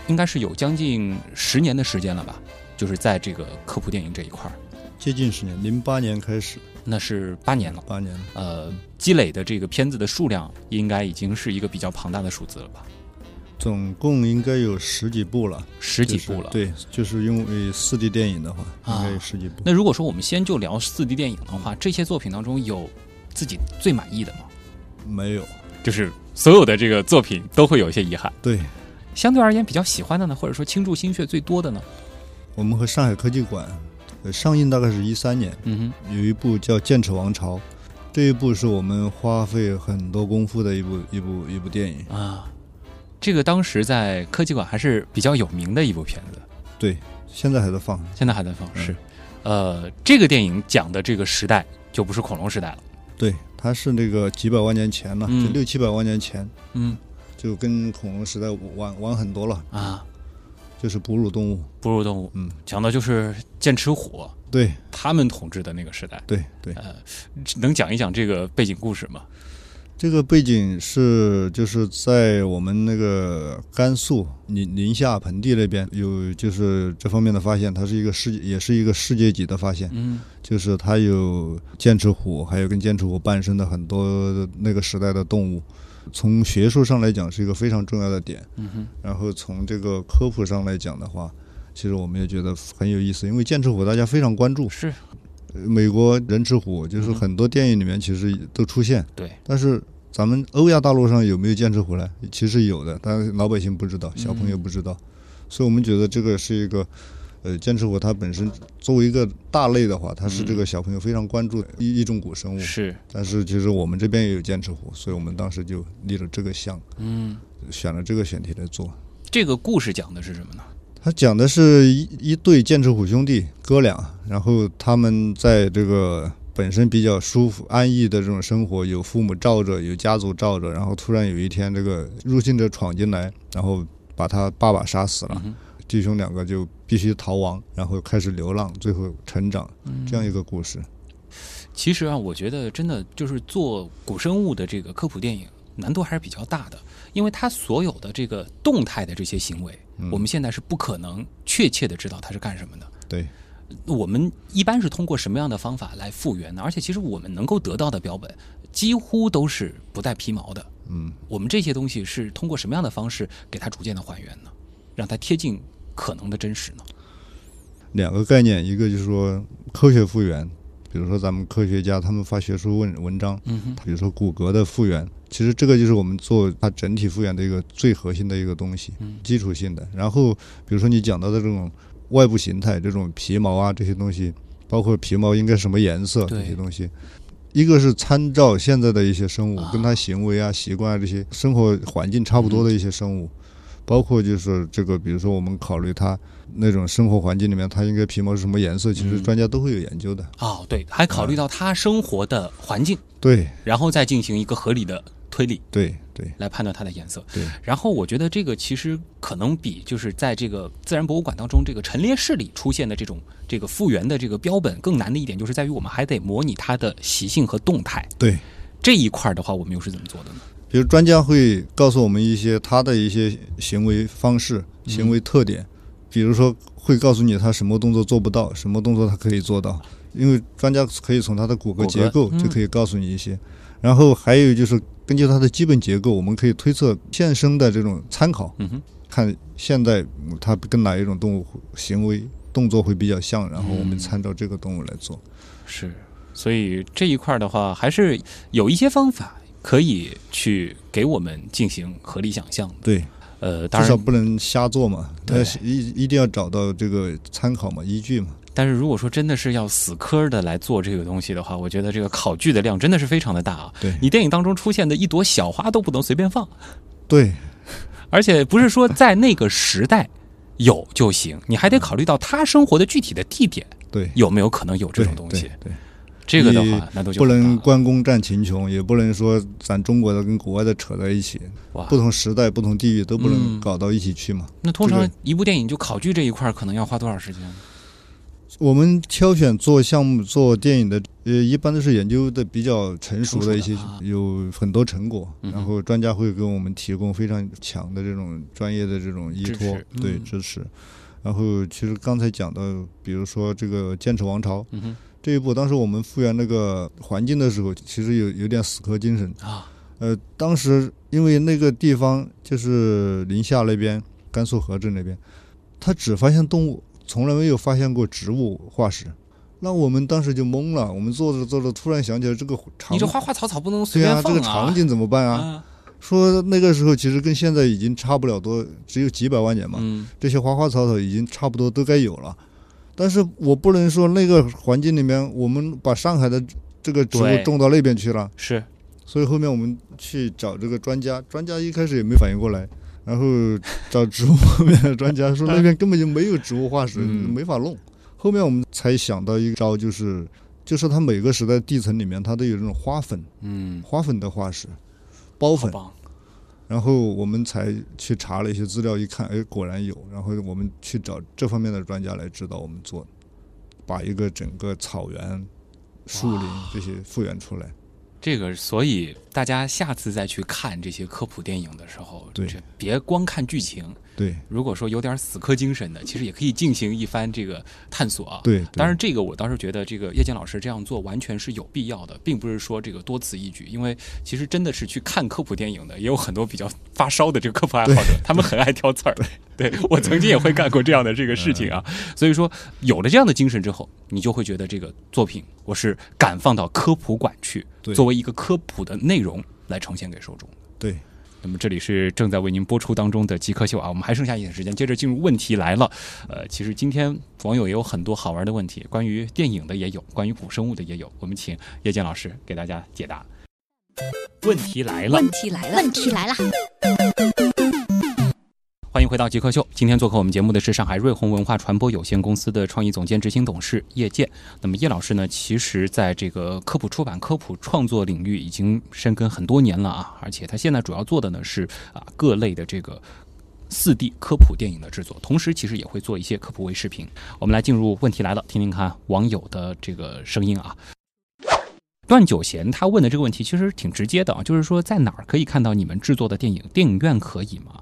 [0.08, 2.36] 应该是有将近十年的时间了吧，
[2.78, 4.54] 就是在这个科普电影这一块儿，
[5.00, 7.84] 接近十年，零八年开始，那是八年了。
[7.88, 8.20] 八年了。
[8.34, 12.86] 呃，积累的这个片子的数量应该已经是一个比较庞大的数字了吧，
[13.60, 16.50] 总共应该有十几部了，十几部了。
[16.52, 19.62] 就是对，就是因为四 D 电影的话，啊应该有十几部。
[19.64, 22.90] 那如果说我们先就聊四 D 电影的话，这些作品当中有
[23.34, 24.40] 自己最满意的吗？
[25.08, 25.44] 没有，
[25.84, 28.32] 就是所有的这个作品都会有一些遗憾。
[28.42, 28.60] 对
[29.16, 31.82] 相对而言比较喜欢的呢，或者说倾注心血最多的呢？
[32.56, 33.68] 我们和上海科技馆
[34.24, 37.56] 呃上映大概是一三年，嗯哼有一部叫《剑齿王朝》，
[38.12, 42.06] 这一部是我们花费很多功夫的一部一部一部电影。
[42.10, 42.48] 啊，
[43.20, 46.40] 这个当时在科技馆还是比较有名的一部片子，
[46.78, 48.00] 对，现在还在放。
[48.14, 48.70] 现在还在放。
[48.76, 48.96] 嗯是，
[49.44, 52.78] 呃，这个电影讲的这个时代就不是恐龙时代了。
[53.18, 56.96] 对，它是那个几百万年前了，嗯就六七百万年前，嗯
[57.36, 60.06] 就跟恐龙时代晚晚很多了，啊，
[60.84, 61.64] 就是哺乳动物。
[61.80, 66.22] 哺乳动物，嗯，讲的就是剑齿虎对他们统治的那个时代。
[66.28, 66.94] 对对，呃，
[67.56, 69.22] 能讲一讲这个背景故事吗？
[69.98, 85.64] 这个背景是就是在我们那个甘肃宁宁夏盆地那边有就是这方面的发现，它是一个世界也是一个世界级的发现，嗯就是它有剑齿虎，还有跟剑齿虎伴生的很多那个时代的动物。
[86.12, 91.32] 从学术上来讲是一个非常重要的点，嗯哼，然后从这个科普上来讲的话，
[91.74, 94.94] 其实我们也觉得很有意思，因为剑齿虎大家非常关注，是。
[95.56, 99.80] 呃美国人齿虎就是嗯很多电影里面其实都出现，对，但是
[100.12, 102.10] 咱们欧亚大陆上有没有剑齿虎呢？
[102.32, 104.98] 其实有的，但是老百姓不知道，小朋友不知道，
[105.48, 106.84] 所以我们觉得这个是一个，
[107.44, 112.60] 呃，剑齿虎它本身作为一个大类的话，它是这个小朋友非常关注的一一种古生物。
[112.60, 117.38] 是，但是其实我们这边也有剑齿虎，所以我们当时就立了这个项，嗯，
[117.70, 118.92] 选了这个选题来做。
[119.30, 120.64] 这个故事讲的是什么呢？
[121.04, 135.42] 它讲的是一一对剑齿虎兄弟哥俩，然后他们在这个本身比较舒服安逸的这种生活，有父母罩着，有家族罩着，然后突然有一天这个入侵者闯进来，然后把他爸爸杀死了，
[135.94, 139.70] 弟兄两个就必须逃亡，然后开始流浪，最后成长，
[140.08, 140.84] 这样一个故事。
[141.72, 146.80] 其实啊，我觉得真的就是做古生物的这个科普电影，难度还是比较大的，
[147.14, 152.88] 因为它所有的这个动态的这些行为，嗯我们现在是不可能确切的知道它是干什么的。
[153.08, 153.28] 对，
[153.86, 156.64] 我们一般是通过什么样的方法来复原呢？
[156.64, 158.36] 而且其实我们能够得到的标本
[158.72, 160.66] 几乎都是不带皮毛的。
[160.88, 164.50] 嗯，我们这些东西是通过什么样的方式给它逐渐的还原呢？
[164.96, 165.60] 让它贴近
[165.96, 166.84] 可能的真实呢？
[167.94, 170.50] 两个概念，一个就是说科学复原，
[170.92, 179.88] 比如说咱们科学家他们发学术文文章，嗯哼，比如说骨骼的复原，其实这个就是我们做它整体复原的一个最核心的一个东西，嗯基础性的。
[179.96, 181.72] 然后比如说你讲到的这种
[182.10, 184.34] 外部形态，这种皮毛啊这些东西，
[184.68, 186.90] 包括皮毛应该什么颜色这些东西。
[187.52, 193.30] 一个是参照现在的一些生物啊，跟它行为啊、习惯啊这些生活环境差不多的一些生物，
[193.86, 196.18] 包括就是这个，比如说我们考虑它
[196.54, 200.26] 那种生活环境里面，它应该皮毛是什么颜色，其实嗯专家都会有研究的。
[200.40, 205.62] 哦，对，还考虑到它生活的环境，对然后再进行一个合理的推理。
[205.70, 207.26] 对对来判断它的颜色。
[207.34, 218.08] 对，然后我觉得这个其实可能比就是在这个自然博物馆当中这个陈列室里出现的这种这个复原的这个标本更难的一点，就是在于我们还得模拟它的习性和动态。
[218.18, 218.38] 对。
[218.82, 220.42] 这一块儿的话，我们又是怎么做的呢？
[220.74, 225.64] 比如专家会告诉我们一些他的一些行为方式、嗯行为特点，
[226.10, 229.80] 比如说会告诉你他什么动作做不到，什么动作他可以做到，
[230.14, 233.40] 因为专家可以从他的骨骼结构就可以告诉你一些。
[233.82, 245.22] 然后还有就是根据它的基本结构，我们可以推测现生的这种参考，嗯哼，看现在嗯它跟哪一种动物行为动作会比较像，然后我们嗯参照这个动物来做。
[245.68, 245.94] 是，
[246.34, 252.70] 所以这一块儿的话，还是有一些方法可以去给我们进行合理想象。
[252.84, 253.04] 对，
[253.40, 258.28] 呃，当至少，不能瞎做嘛，对但是一一定要找到这个参考嘛，依据嘛。
[258.54, 263.74] 但是如果说真的是要死磕的来做这个东西的话，我觉得这个考据的量真的是非常的大啊。
[263.82, 266.48] 对你电影当中出现的一朵小花都不能随便放，
[267.08, 267.34] 对，
[268.12, 270.08] 而且不是说在那个时代
[270.58, 275.44] 有就行，你还得考虑到他生活的具体的地点对，有没有可能有这种东西。
[275.44, 275.74] 对，对
[276.26, 281.40] 这个的话，那都就不能关公战秦琼，也不能说咱中国的跟国外的扯在一起，
[281.74, 281.98] 哇不。
[281.98, 284.48] 同时代、不同地域都不嗯能搞到一起去嘛。
[284.62, 287.42] 那通常一部电影就考据这一块，可能要花多少时间？
[288.60, 300.64] 我们挑选做项目、做电影的，呃，一般都是研究的比较成熟的一些有很多成果，嗯然后专家会给我们提供非常强的这种专业的这种依支托，对嗯支持。
[301.24, 302.62] 然后其实刚才讲到，
[303.02, 309.34] 比如说这个剑齿王朝嗯哼这一步，当时我们复原那个环境的时候，其实有有点死磕精神。
[309.40, 315.18] 啊，呃，当时因为那个地方就是宁夏那边，甘肃河镇那边，
[315.80, 319.06] 他只发现动物，从来没有发现过植物化石。
[319.62, 325.38] 那我们当时就懵了，我们做着做着，突然想起来这个场，你这花花草草不能随对啊，便放这个场景怎么办啊？
[325.38, 325.64] 啊，
[326.02, 332.36] 说那个时候其实跟现在已经差不了多，只有几百万年嘛，嗯，这些花花草草已经差不多都该有了。
[332.96, 336.44] 但是我不能说那个环境里面，我们把上海的
[336.82, 338.30] 这个植物种到那边去了。
[338.36, 338.64] 是
[339.06, 342.68] 所以后面我们去找这个专家，专家一开始也没反应过来，
[343.04, 343.26] 然后
[343.90, 347.78] 找植物方面的专家说那边根本就没有植物化石，嗯没法弄。
[348.16, 350.26] 后面我们才想到一招，就是
[350.64, 354.68] 就是它每个时代地层里面它都有这种花粉，嗯，花粉的化石，
[355.38, 355.72] 孢粉。
[356.74, 359.96] 然后我们才去查了一些资料，一看，哎，果然有。
[360.12, 363.06] 然后我们去找这方面的专家来指导我们做，
[363.86, 365.48] 把一个整个草原、
[366.08, 366.42] 树林
[366.74, 367.72] 这些复原出来。
[368.24, 373.84] 这个，所以大家下次再去看这些科普电影的时候，对这别光看剧情。
[374.16, 378.40] 对如果说有点死磕精神的，其实也可以进行一番这个探索啊。
[378.44, 383.66] 对，对当然，这个我倒是觉得，这个叶剑老师这样做完全是有必要的，并不是说这个多此一举。
[383.66, 389.16] 因为其实真的是去看科普电影的，也有很多比较发烧的这个科普爱好者，他们很爱挑刺儿。
[389.58, 391.84] 对我曾经也会干过这样的这个事情啊。
[392.16, 392.50] 所以说，
[392.82, 400.48] 有了这样的精神之后，你就会觉得这个作品我是敢放到科普馆去，对作为一个科普的内容来呈现给受众。
[400.80, 400.96] 对。
[401.46, 405.92] 那么这里是正在为您播出当中的极客秀啊，我们还剩下一点时间，接着进入问题来了。
[406.30, 413.26] 呃，其实今天网友也有很多好玩的问题，关于电影的也有，关于古生物的也有，我们请叶剑老师给大家解答。
[414.44, 417.63] 问题来了，问题来了，问题来了，
[418.94, 419.68] 欢迎回到极客秀。
[419.74, 424.30] 今天做客我们节目的是上海瑞虹文化传播有限公司的创意总监、执行董事叶剑。
[424.62, 433.02] 那么叶老师呢，其实在这个科普出版、科普创作领域已经深耕很多年了啊，而且他现在主要做的呢是啊各类的这个。
[433.70, 437.08] 四 D 科普电影的制作，同时其实也会做一些科普微视频。
[437.40, 440.78] 我们来进入问题来了，听听看网友的这个声音啊。
[442.08, 446.64] 段九贤他问的这个问题其实挺直接的啊，就是说在哪儿可以看到你们制作的电影？
[446.72, 447.82] 电影院可以吗？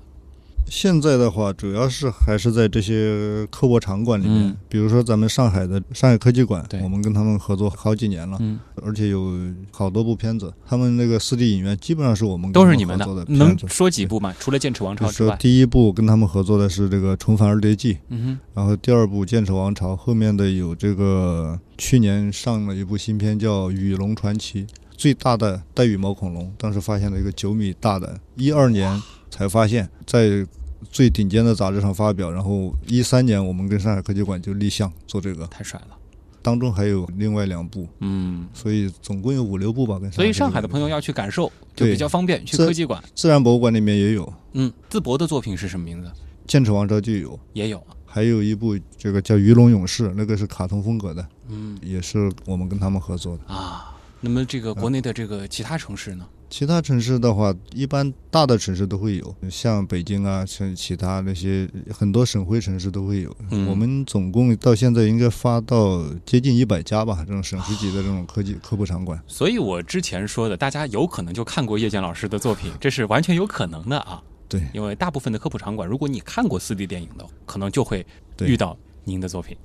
[0.67, 4.58] 现在的话，主要是还是在这些科博场馆里面，嗯。
[4.69, 9.34] 比如说咱们上海的上海科技馆，我们跟他们合作好几年了，嗯，而且有
[9.71, 13.58] 好多部片子，他们那个四 D 影院基本上是我们跟都是你们他合作的能。
[13.67, 14.34] 说几部吗？
[14.39, 24.63] 除了《剑齿王朝》说之外，第一部跟他们合作的是这个《重返二叠纪》，嗯然后第二部《剑齿王朝》，后面的有这个去年上了一部新片叫《羽龙传奇》，
[24.95, 30.46] 最大的带羽毛恐龙，当时发现了一个九米大的，一二年才发现，在
[30.91, 35.98] 最顶尖的杂志上发表，然后一三年我们跟上海科技馆就立项做这个，，太帅了，
[36.41, 38.48] 当中还有另外两部，嗯。
[38.54, 39.98] 所以总共有五六部吧。
[39.98, 43.02] 跟所以上海的朋友要去感受，就比较方便，去科技馆。
[43.15, 46.08] 自然博物馆里面也有，嗯，淄博的作品是什么名字？
[46.46, 47.96] 《剑齿王朝》就有，也有啊。
[48.06, 53.54] 还有一部这个叫《鱼龙勇士》，那个是卡通风格的，嗯也是我们跟他们合作的。
[53.54, 56.26] 啊，那么这个国内的这个其他城市呢？
[56.51, 63.33] 其他城市的话，一般大的城市都会有，像北京啊，像其他那些很多省会城市都会有。
[63.51, 69.17] 嗯我们总共到现在应该发到接近一百家吧，这种省市级的这种科技 科普场馆。
[69.25, 74.21] 所以我之前说的，大家有可能就看过叶剑老师的作品，这是完全有可能的啊。
[74.49, 79.55] 对因为大部分的科普场馆，如果你看过四 D 电影的，可能就会对遇到您的作品。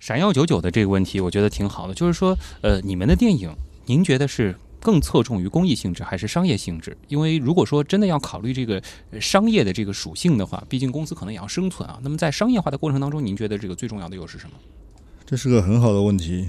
[0.00, 3.54] 闪耀九九的这个问题，我觉得挺好的，就是说，呃，你们的电影，
[3.86, 6.96] 您觉得是更侧重于公益性质还是商业性质？
[7.08, 11.98] 因为如果说真的要考虑这个呃商业的这个属性的话，毕竟公司可能也要生存啊。
[12.02, 14.56] 那么在商业化的过程当中，您觉得这个最重要的又是什么？
[15.24, 16.48] 这是个很好的问题。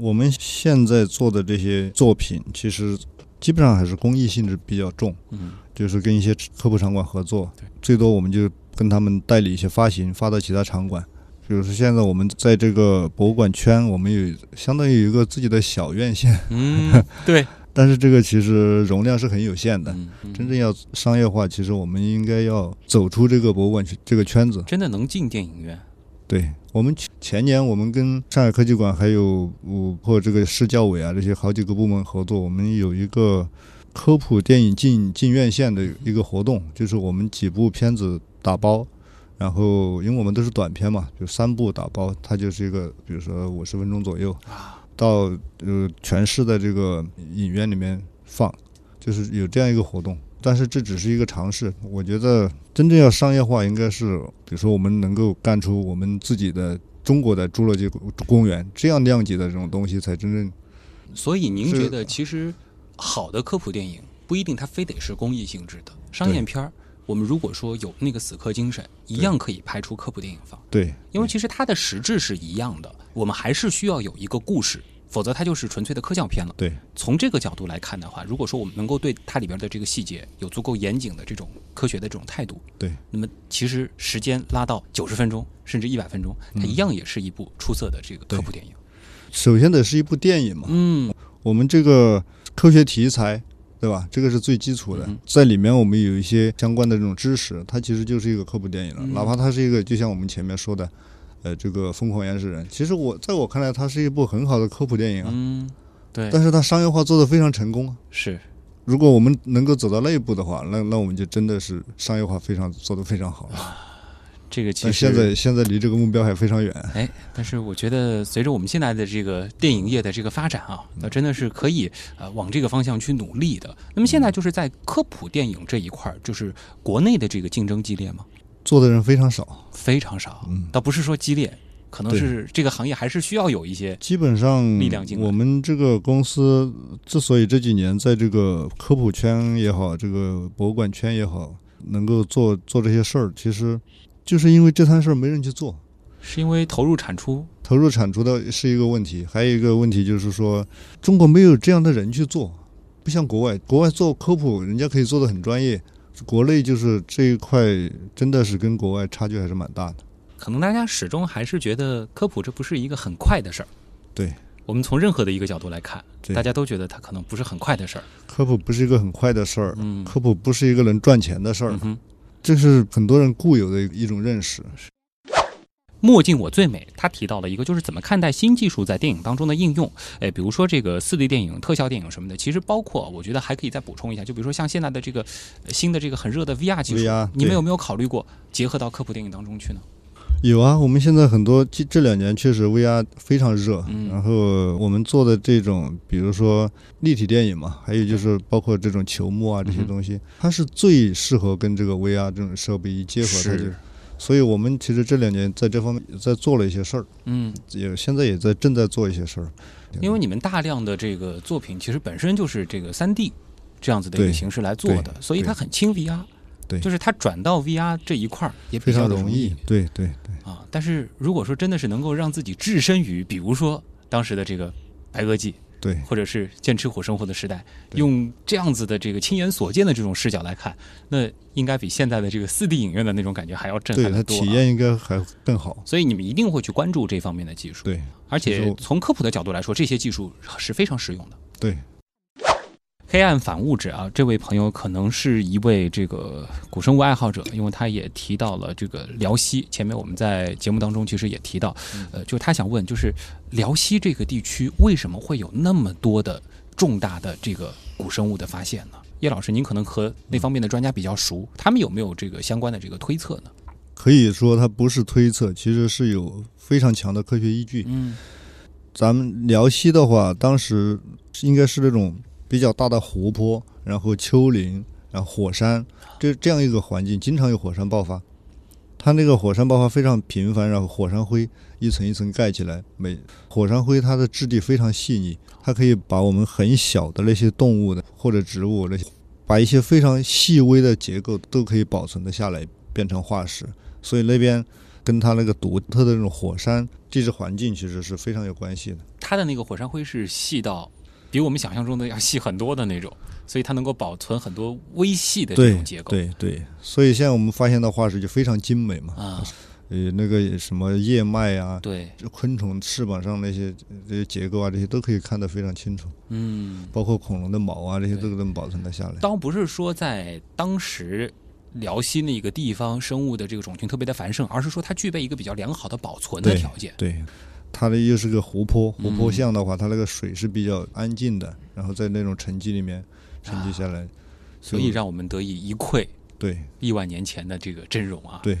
[0.00, 2.98] 我们现在做的这些作品，其实
[3.38, 11.04] 基本上还是公益性质比较重，嗯就是跟一些科普场馆合作对，最多我们就跟他们代理一些发行，发到其他场馆。
[11.46, 19.92] 比如说，现在我们在这个博物馆圈，我们有相当于有一个自己的小院线，嗯， 对，但是这个其实容量是很有限的。
[19.92, 24.62] 嗯，嗯真正要商业化，其实我们应该要走出这个博物馆圈这个圈子。
[24.66, 25.78] 真的能进电影院。
[26.26, 33.46] 对我们前前年，我们跟上海科技馆还有五或这个市教委啊这些好几个部门合作，我们有一个
[33.92, 38.86] 科普电影进进院线的一个活动，就是我们几部片子打包，
[39.36, 44.34] 然后因为我们都是短片嘛，就三部打包，它就是一个比如说五十分钟左右，
[44.96, 45.32] 到
[45.64, 47.04] 呃全市的这个
[47.34, 48.52] 影院里面放，
[49.00, 50.18] 就是有这样一个活动。
[50.40, 57.88] 但是这只是一个尝试，我觉得真正要商业化，应该是比如说我们能够干出我们自己的中国的侏罗纪
[58.26, 60.52] 公园这样量级的这种东西，才真正
[61.14, 62.52] 所以您觉得，其实
[62.96, 66.70] 好的科普电影不一定它非得是公益性质的商业片儿。
[67.06, 72.94] 我们如果说有那个死磕精神，一样可以拍出科普电影放，对因为其实它的实质是一样的。
[73.12, 76.54] 我们还是需要有一个故事，否则它就是纯粹的科教片了。
[76.56, 88.72] 对从这个角度来看的话，如果说我们能够对它里边的这个细节有足够严谨的这种科学的这种态度，对那么其实时间拉到九十分钟甚至一百分钟，它一样也是一部出色的这个科普电影。
[89.30, 90.66] 首先得是一部电影嘛。
[90.70, 91.12] 嗯，
[91.42, 93.42] 我们这个科学题材，
[93.84, 94.08] 对吧？
[94.10, 99.02] 这个是最基础的嗯，在里面我们有一些相关的这种知识，它其实就是一个科普电影了。
[99.02, 100.88] 嗯哪怕它是一个，就像我们前面说的，
[101.42, 105.30] 呃，这个《疯狂原始人》，其实我在我看来，它是一部很好的科普电影啊。
[105.34, 105.68] 嗯，
[106.14, 107.96] 对，但是它商业化做得非常成功啊。
[108.10, 108.40] 是。
[108.86, 113.93] 如果我们能够走到那一步的话，那那我们就真的是商业化非常做得非常好了。
[114.54, 116.72] 这个其实现在现在离这个目标还非常远。
[116.94, 123.76] 哎，但是我觉得随着我们现在的这个电影业的这个发展啊，那真的是可以呃往这个方向去努力的。
[123.96, 128.24] 那么现在就是在科普电影这一块儿，就是国内的这个竞争激烈吗？
[128.64, 131.52] 做的人非常少，非常少，嗯倒不是说激烈，
[131.90, 136.72] 可能是这个行业还是需要有一些基本上力量我们这个公司
[137.04, 141.52] 之所以这几年在这个科普圈也好，这个博物馆圈也好，
[141.86, 143.78] 能够做做这些事儿，其实
[144.24, 145.76] 就是因为这摊事儿没人去做。
[146.26, 150.66] 是因为投入产出，投入产出的是一个问题，还有一个问题就是说，
[151.02, 152.50] 中国没有这样的人去做，
[153.02, 155.78] 不像国外，国外做科普人家可以做的很专业，
[156.24, 157.62] 国内就是这一块
[158.16, 159.96] 真的是跟国外差距还是蛮大的。
[160.38, 163.68] 可能大家始终还是觉得科普这不是一个很快的事儿。
[164.14, 164.32] 对，
[164.64, 166.02] 我们从任何的一个角度来看，
[166.34, 168.04] 大家都觉得它可能不是很快的事儿。
[168.26, 171.98] 科普不是一个很快的事儿，嗯科普不是一个能赚钱的事儿嗯，哼。
[172.44, 174.62] 这是很多人固有的一种认识。
[176.00, 179.90] 墨镜我最美，他提到了一个，就是怎么看待新技术在电影当中的应用。
[180.20, 185.24] 哎，比如说这个四 D 电影、特效电影什么的，其实包括我觉得还可以再补充一下，就比如说像现在的这个
[185.64, 189.80] 呃新的这个很热的 VR 技术你们有没有考虑过结合到科普电影当中去呢？
[190.44, 194.10] 有啊，我们现在很多这这两年确实 VR 非常热，嗯。
[194.10, 196.70] 然后我们做的这种，比如说
[197.00, 203.74] 立体电影嘛，还有就是包括这种球幕啊这些东西，它是最适合跟这个 VR 这种设备一结合，它就是
[204.18, 209.50] 所以我们其实这两年在这方面也在做了一些事儿，嗯，也现在也在正在做一些事儿。
[210.02, 213.32] 因为你们大量的这个作品其实本身就是这个三 D
[213.80, 216.18] 这样子的一个形式来做的，所以它很轻 VR。
[216.68, 220.64] 对就是它转到 VR 这一块儿也比较容易，对对对，啊。
[220.70, 224.72] 但是如果说真的是能够让自己置身于，比如说当时的这个
[225.12, 230.76] 白垩纪，对或者是剑齿虎生活的时代，用这样子的这个亲眼所见的这种视角来看，
[231.08, 234.40] 那应该比现在的这个四 D 影院的那种感觉还要震对它撼的多、啊。
[234.40, 235.76] 体验应该还更好。
[235.84, 241.36] 所以你们一定会去关注这方面的技术，对而且从科普的角度来说，这些技术是非常实用的。
[241.60, 241.78] 对，
[243.14, 249.68] 黑暗反物质啊，这位朋友可能是一位这个古生物爱好者，因为他也提到了这个辽西。
[249.70, 251.76] 前面我们在节目当中其实也提到，
[252.10, 253.14] 呃，就他想问，就是
[253.50, 256.42] 辽西这个地区为什么会有那么多的
[256.74, 258.98] 重大的这个古生物的发现呢？
[259.20, 263.50] 叶老师，您可能和那方面的专家比较熟，他们有没有这个相关的这个推测呢？
[263.94, 267.84] 可以说它不是推测，其实是有非常强的科学依据。
[267.86, 268.16] 嗯
[268.92, 270.98] 咱们辽西的话，当时
[271.42, 272.12] 应该是那种
[272.54, 275.84] 比较大的湖泊，然后丘陵，然后火山，
[276.20, 278.22] 这这样一个环境，经常有火山爆发。
[278.96, 281.50] 它那个火山爆发非常频繁，然后火山灰
[281.80, 289.04] 一层一层盖起来，每火山灰它的质地非常细腻，它可以把我们很小的那些动物的或者植物那些，
[289.48, 293.66] 把一些非常细微的结构都可以保存的下来，变成化石。
[294.00, 294.64] 所以那边
[295.02, 298.98] 跟它那个独特的那种火山地质环境其实是非常有关系的。
[299.18, 300.90] 它的那个火山灰是细到
[301.34, 303.12] 比我们想象中的要细很多的那种，
[303.44, 306.10] 所以它能够保存很多微细的这种结构。
[306.10, 309.42] 对对，所以现在我们发现的化石就非常精美嘛，啊，
[309.88, 313.74] 呃，那个什么叶脉啊，对，这昆虫翅膀上那些
[314.08, 319.16] 这些结构啊，这些都可以看得非常清楚，嗯，包括恐龙的毛啊，这些都能保存得下来。
[319.20, 321.28] 倒不是说在当时
[321.72, 326.94] 辽西那个地方生物的这个种群特别的繁盛，而是说它具备一个比较良好的保存的条件。
[326.96, 327.20] 对，
[327.74, 333.04] 它的又是个湖泊，湖泊嗯像的话，它那个水是比较安静的，然后在那种沉积里面
[333.42, 334.08] 沉积下来，
[334.60, 336.08] 所以让我们得以一窥
[336.38, 338.40] 对亿万年前的这个真容啊。
[338.42, 338.56] 对。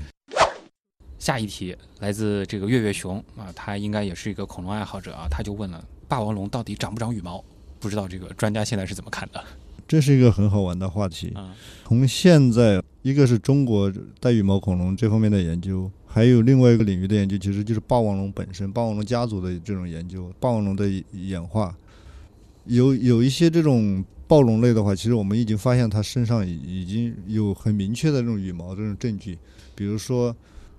[1.16, 7.42] 下一题来自这个月月熊啊，他应该也是一个恐龙爱好者啊，他就问了：霸王龙到底长不长羽毛？
[7.80, 9.42] 不知道这个专家现在是怎么看的？
[9.88, 11.30] 这是一个很好玩的话题。
[11.34, 11.54] 啊，
[11.86, 13.90] 从现在，一个是中国
[14.20, 21.76] 带羽毛恐龙这方面的研究，还有另外一个领域的研究，其实就是霸王龙本身，霸王龙家族的这种研究，霸王龙的演化。
[22.66, 29.36] 有有一些这种暴龙类的话，其实我们已经发现它身上已已经有很明确的这种羽毛这种证据，
[29.74, 30.32] 比如说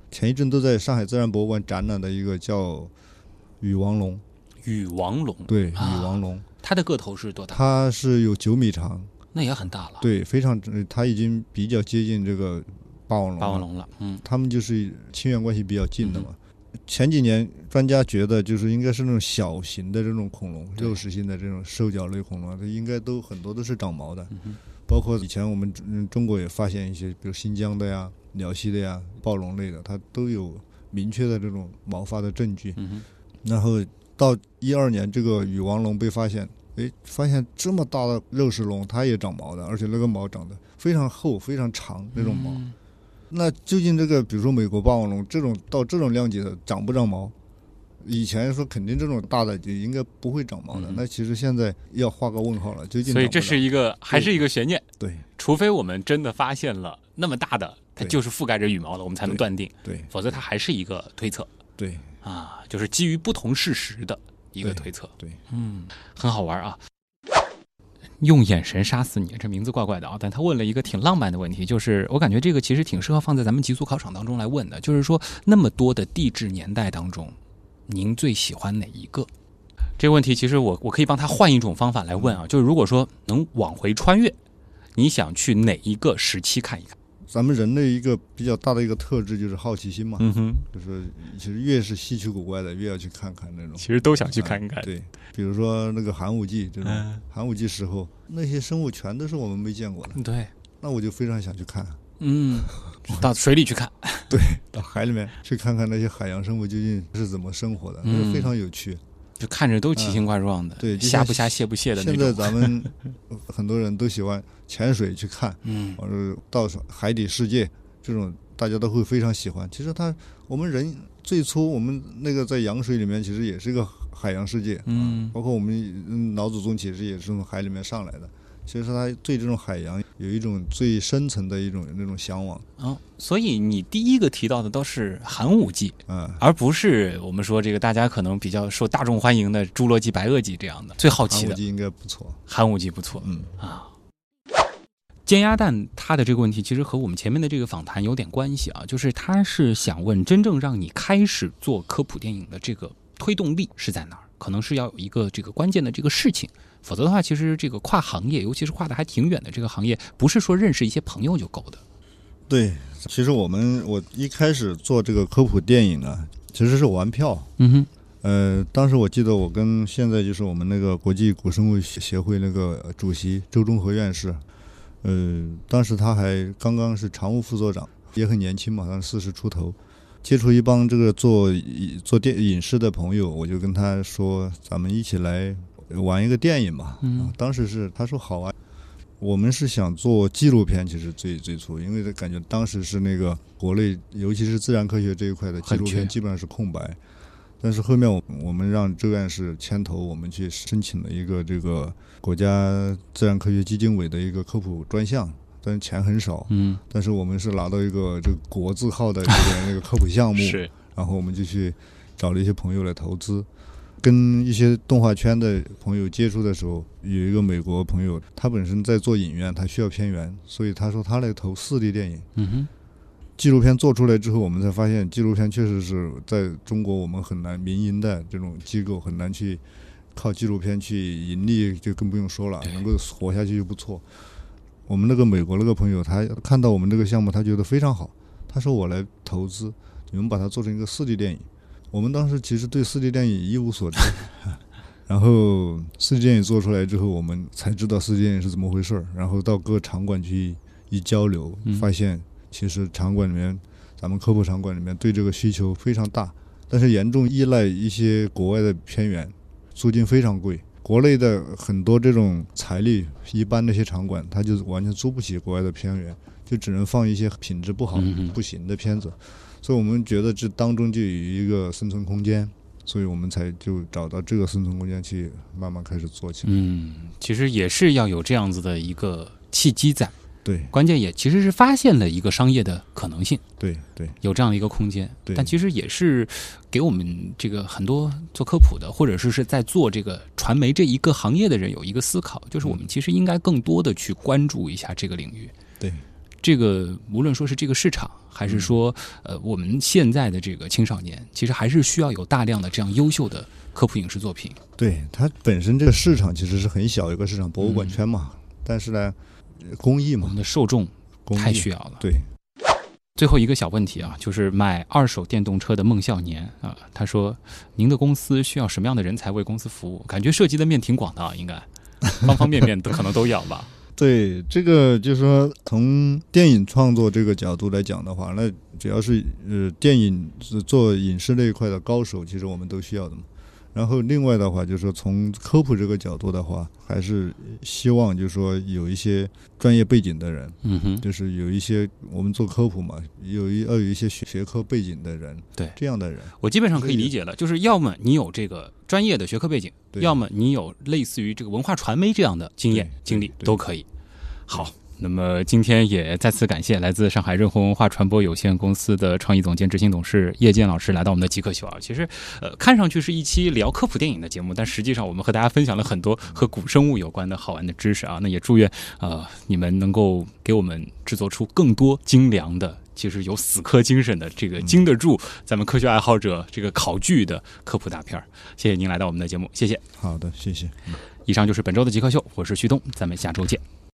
[0.10, 2.88] 前一阵都在上海自然博物馆展览的一个叫
[3.60, 4.18] 羽王龙，
[4.64, 7.54] 羽王龙，对，羽啊王龙，它的个头是多大？
[7.54, 12.64] 它是有九米长，那也很大了。，对，非常，呃它已经比较接近这个
[13.08, 13.40] 霸王龙了。
[13.40, 13.90] 霸王龙了。
[14.00, 16.36] 嗯他们就是亲缘关系比较近的嘛。
[16.86, 24.28] 前几年专家觉得就是应该是那种小型的这种恐龙，肉食性的这种兽脚类恐龙啊，它应该都很多都是长毛的。
[24.46, 24.56] 嗯
[24.88, 30.54] 包括以前我们嗯中国也发现一些，比如新疆的呀、辽西的呀、暴龙类的，它都有
[30.92, 32.72] 明确的这种毛发的证据。
[32.78, 33.02] 嗯，
[33.42, 33.84] 然后
[34.16, 42.52] 到一二年，这个羽王龙被发现，哎，发现这么大的肉食龙，它也长毛的，而且那个毛长得非常厚、非常长那种毛。
[42.52, 42.72] 嗯
[43.36, 47.30] 那究竟这个，比如说美国霸王龙这种到这种量级的长不长毛？
[48.08, 64.18] 以前说肯定这种大的就应该不会长毛的，嗯那其实现在要画个问号了，究竟所以这是一个还是一个悬念，对除非我们真的发现了那么大的，它就是覆盖着羽毛的，我们才能断定，对否则它还是一个推测对啊，就是基于不同事实的
[64.54, 65.10] 一个推测。
[65.18, 66.78] 对，嗯，很好玩啊。
[68.26, 70.18] 用眼神杀死你，这名字怪怪的啊！
[70.20, 77.32] 但他问了一个挺浪漫的问题，就是我感觉这个其实挺适合放在咱们极速考场当中来问的，就是说那么多的地质年代当中，
[77.86, 79.26] 您最喜欢哪一个？
[79.98, 84.34] 这个问题其实我我可以帮他换一种方法来问啊，就是如果说能往回穿越，
[84.96, 86.98] 你想去哪一个时期看一看？
[87.36, 91.04] 咱们人类一个比较大的一个特质就是好奇心嘛，嗯哼，就是
[91.38, 93.76] 其实越是稀奇古怪的，越要去看看那种。
[93.76, 94.82] 其实都想去看一看。
[94.86, 95.04] 对，
[95.36, 100.48] 比如说那个寒武纪这种，嗯寒武纪时候那些生物全都是我们没见过的，对，
[100.80, 101.86] 那我就非常想去看，
[102.20, 102.62] 嗯，
[103.20, 103.92] 到水里去看。
[104.30, 104.40] 对
[104.72, 108.98] 到海里面去看看那些海洋生物究竟是怎么生活的，那嗯是非常有趣。
[109.38, 112.34] 就看着都奇形怪状的，对虾不虾、蟹不蟹的那种现在。
[112.34, 112.84] 咱们
[113.48, 117.70] 很多人都喜欢潜水去看，嗯或者到海底世界
[118.02, 119.68] 这种大家都会非常喜欢。
[119.70, 120.16] 其实它，
[120.48, 128.30] 我们人最初我们那个在洋水里面，其实也是一个海洋世界，嗯包括我们嗯老祖宗其实也是从海里面上来的。
[128.66, 140.96] 其实他对这种海洋有一种最深层的一种那种向往，哦，所以你第一个提到的都是寒武纪，嗯、而不是我们说这个大家可能比较受大众欢迎的侏罗纪、白垩纪这样的。
[140.96, 141.50] 最好奇的。
[141.50, 143.22] 寒武纪应该不错，寒武纪不错。
[143.26, 143.88] 嗯，啊，
[145.26, 154.24] 煎鸭蛋他的这个问题其实和我们前面的这个访谈有点关系啊，就是他是想问，真正让你开始做科普电影的这个推动力是在哪儿？
[154.38, 156.50] 可能是要有一个这个关键的这个事情，
[156.86, 161.78] 否则的话，其实这个跨行业，尤其是跨的还挺远的这个行业，不是说认识一些朋友就够的。
[162.48, 162.72] 对。
[163.08, 167.86] 其实我们我一开始做这个科普电影呢，其实是玩票，嗯哼，
[168.24, 174.36] 呃，当时我记得我跟现在就是我们那个国际古生物协会那个主席周忠和院士，
[175.04, 179.72] 呃，当时他还刚刚是常务副所长，也很年轻嘛，当时四十出头。
[180.24, 181.54] 接触一帮这个做
[182.04, 185.56] 做电影视的朋友，我就跟他说，咱们一起来
[185.90, 186.98] 玩一个电影嘛。
[187.38, 188.54] 当时是他说好啊，
[189.20, 196.96] 我们是想做纪录片，其实最最初，因为感觉当时是那个国内，尤其是自然科学这一块的纪录片基本上是空白。
[197.62, 205.32] 但是后面我我们让周院士牵头，我们去申请了一个这个国家自然科学基金委的一个科普专项，
[205.64, 211.74] 但是钱很少，嗯，但是我们是拿到一个这个国字号的这个那个科普项目， 是，然后我们就去
[212.16, 213.44] 找了一些朋友来投资。
[214.06, 222.22] 跟一些动画圈的朋友接触的时候，有一个美国朋友，他本身在做影院，他需要片源，所以他说他来投四 D 电影。
[222.36, 222.68] 嗯哼，
[223.36, 229.58] 纪录片做出来之后，我们才发现纪录片确实是在中国我们很难，民营的这种机构很难去
[230.14, 234.00] 靠纪录片去盈利，就更不用说了，能够活下去就不错。
[234.86, 238.12] 我们那个美国那个朋友，他看到我们这个项目，他觉得非常好，
[238.48, 239.74] 他说我来投资，
[240.12, 241.40] 你们把它做成一个四 D 电影。
[241.92, 243.98] 我们当时其实对四 D 电影一无所知，
[245.08, 249.06] 然后四 D 电影做出来之后，我们才知道四 D 电影是怎么回事儿。
[249.16, 250.56] 然后到各场馆去
[250.90, 252.22] 一交流嗯，发现
[252.52, 253.58] 其实场馆里面，
[254.00, 256.32] 咱们科普场馆里面对这个需求非常大，
[256.68, 259.32] 但是严重依赖一些国外的片源，
[259.74, 260.60] 租金非常贵。
[260.82, 266.16] 国内的很多这种财力一般那些场馆，它就完全租不起国外的片源，
[266.46, 268.00] 就只能放一些品质不好、
[268.34, 269.12] 不行的片子。
[269.66, 272.48] 所以我们觉得这当中就有一个生存空间，
[272.86, 276.54] 所以我们才就找到这个生存空间去慢慢开始做起来。
[276.54, 280.08] 嗯，其实也是要有这样子的一个契机在，
[280.44, 280.60] 对。
[280.70, 283.40] 关键也其实是发现了一个商业的可能性。
[283.58, 284.08] 对对。
[284.22, 285.36] 有这样的一个空间，对。
[285.36, 286.28] 但其实也是
[286.70, 295.50] 给我们这个很多做科普的，或者是是在做这个传媒这一个行业的人有一个思考，就是我们其实应该更多的去关注一下这个领域。
[295.80, 295.92] 对，
[296.46, 303.44] 这个无论说是这个市场，还是说呃我们现在的这个青少年，其实还是需要有大量的这样优秀的
[303.74, 304.52] 科普影视作品。
[304.78, 308.30] 对，它本身这个市场其实是很小一个市场，博物馆圈嘛。
[308.64, 309.12] 但是呢，
[309.62, 310.88] 呃公益嘛我们，的受众
[311.36, 311.94] 太需要了。
[312.00, 312.14] 对，
[313.16, 317.36] 最后一个小问题啊，就是买二手电动车的孟孝年啊，他说
[317.74, 320.06] ：“您的公司需要什么样的人才为公司服务？
[320.08, 321.60] 感觉涉及的面挺广的啊，应该
[322.28, 323.66] 方方面面都可能都要吧。
[323.96, 333.22] 对，这个就是说，从电影创作这个角度来讲的话，那只要是呃电影是做影视那一块的高手，其实我们都需要的嘛。
[333.76, 345.70] 然后另外的话，就是说从科普这个角度的话，还是希望就是说有一些专业背景的人，嗯哼，就是有一些我们做科普嘛，有一要有一些学学科背景的人，对。
[345.76, 350.02] 这样的人，我基本上可以理解了，就是要么你有这个专业的学科背景，对。
[350.02, 353.46] 要么你有类似于这个文化传媒这样的经验经历对。
[353.46, 353.86] 都可以。
[354.46, 354.72] 好。
[354.98, 361.78] 那么今天也再次感谢来自上海润虹文化传播有限公司的创意总监、执行董事叶健老师来到我们的极客秀啊。
[361.80, 362.08] 其实，
[362.42, 368.20] 呃，看上去是一期聊科普电影的节目，但实际上我们和大家分享了很多和古生物有关的好玩的知识啊。
[368.22, 372.78] 那也祝愿呃你们能够给我们制作出更多精良的。
[372.96, 378.26] 其实有死磕精神的，这个经得住咱们科学爱好者这个考据的科普大片儿。
[378.56, 379.78] 谢谢您来到我们的节目，谢谢。
[379.98, 380.70] 好的，谢谢。
[381.26, 383.60] 以上就是本周的极客秀，我是旭东，咱们下周见。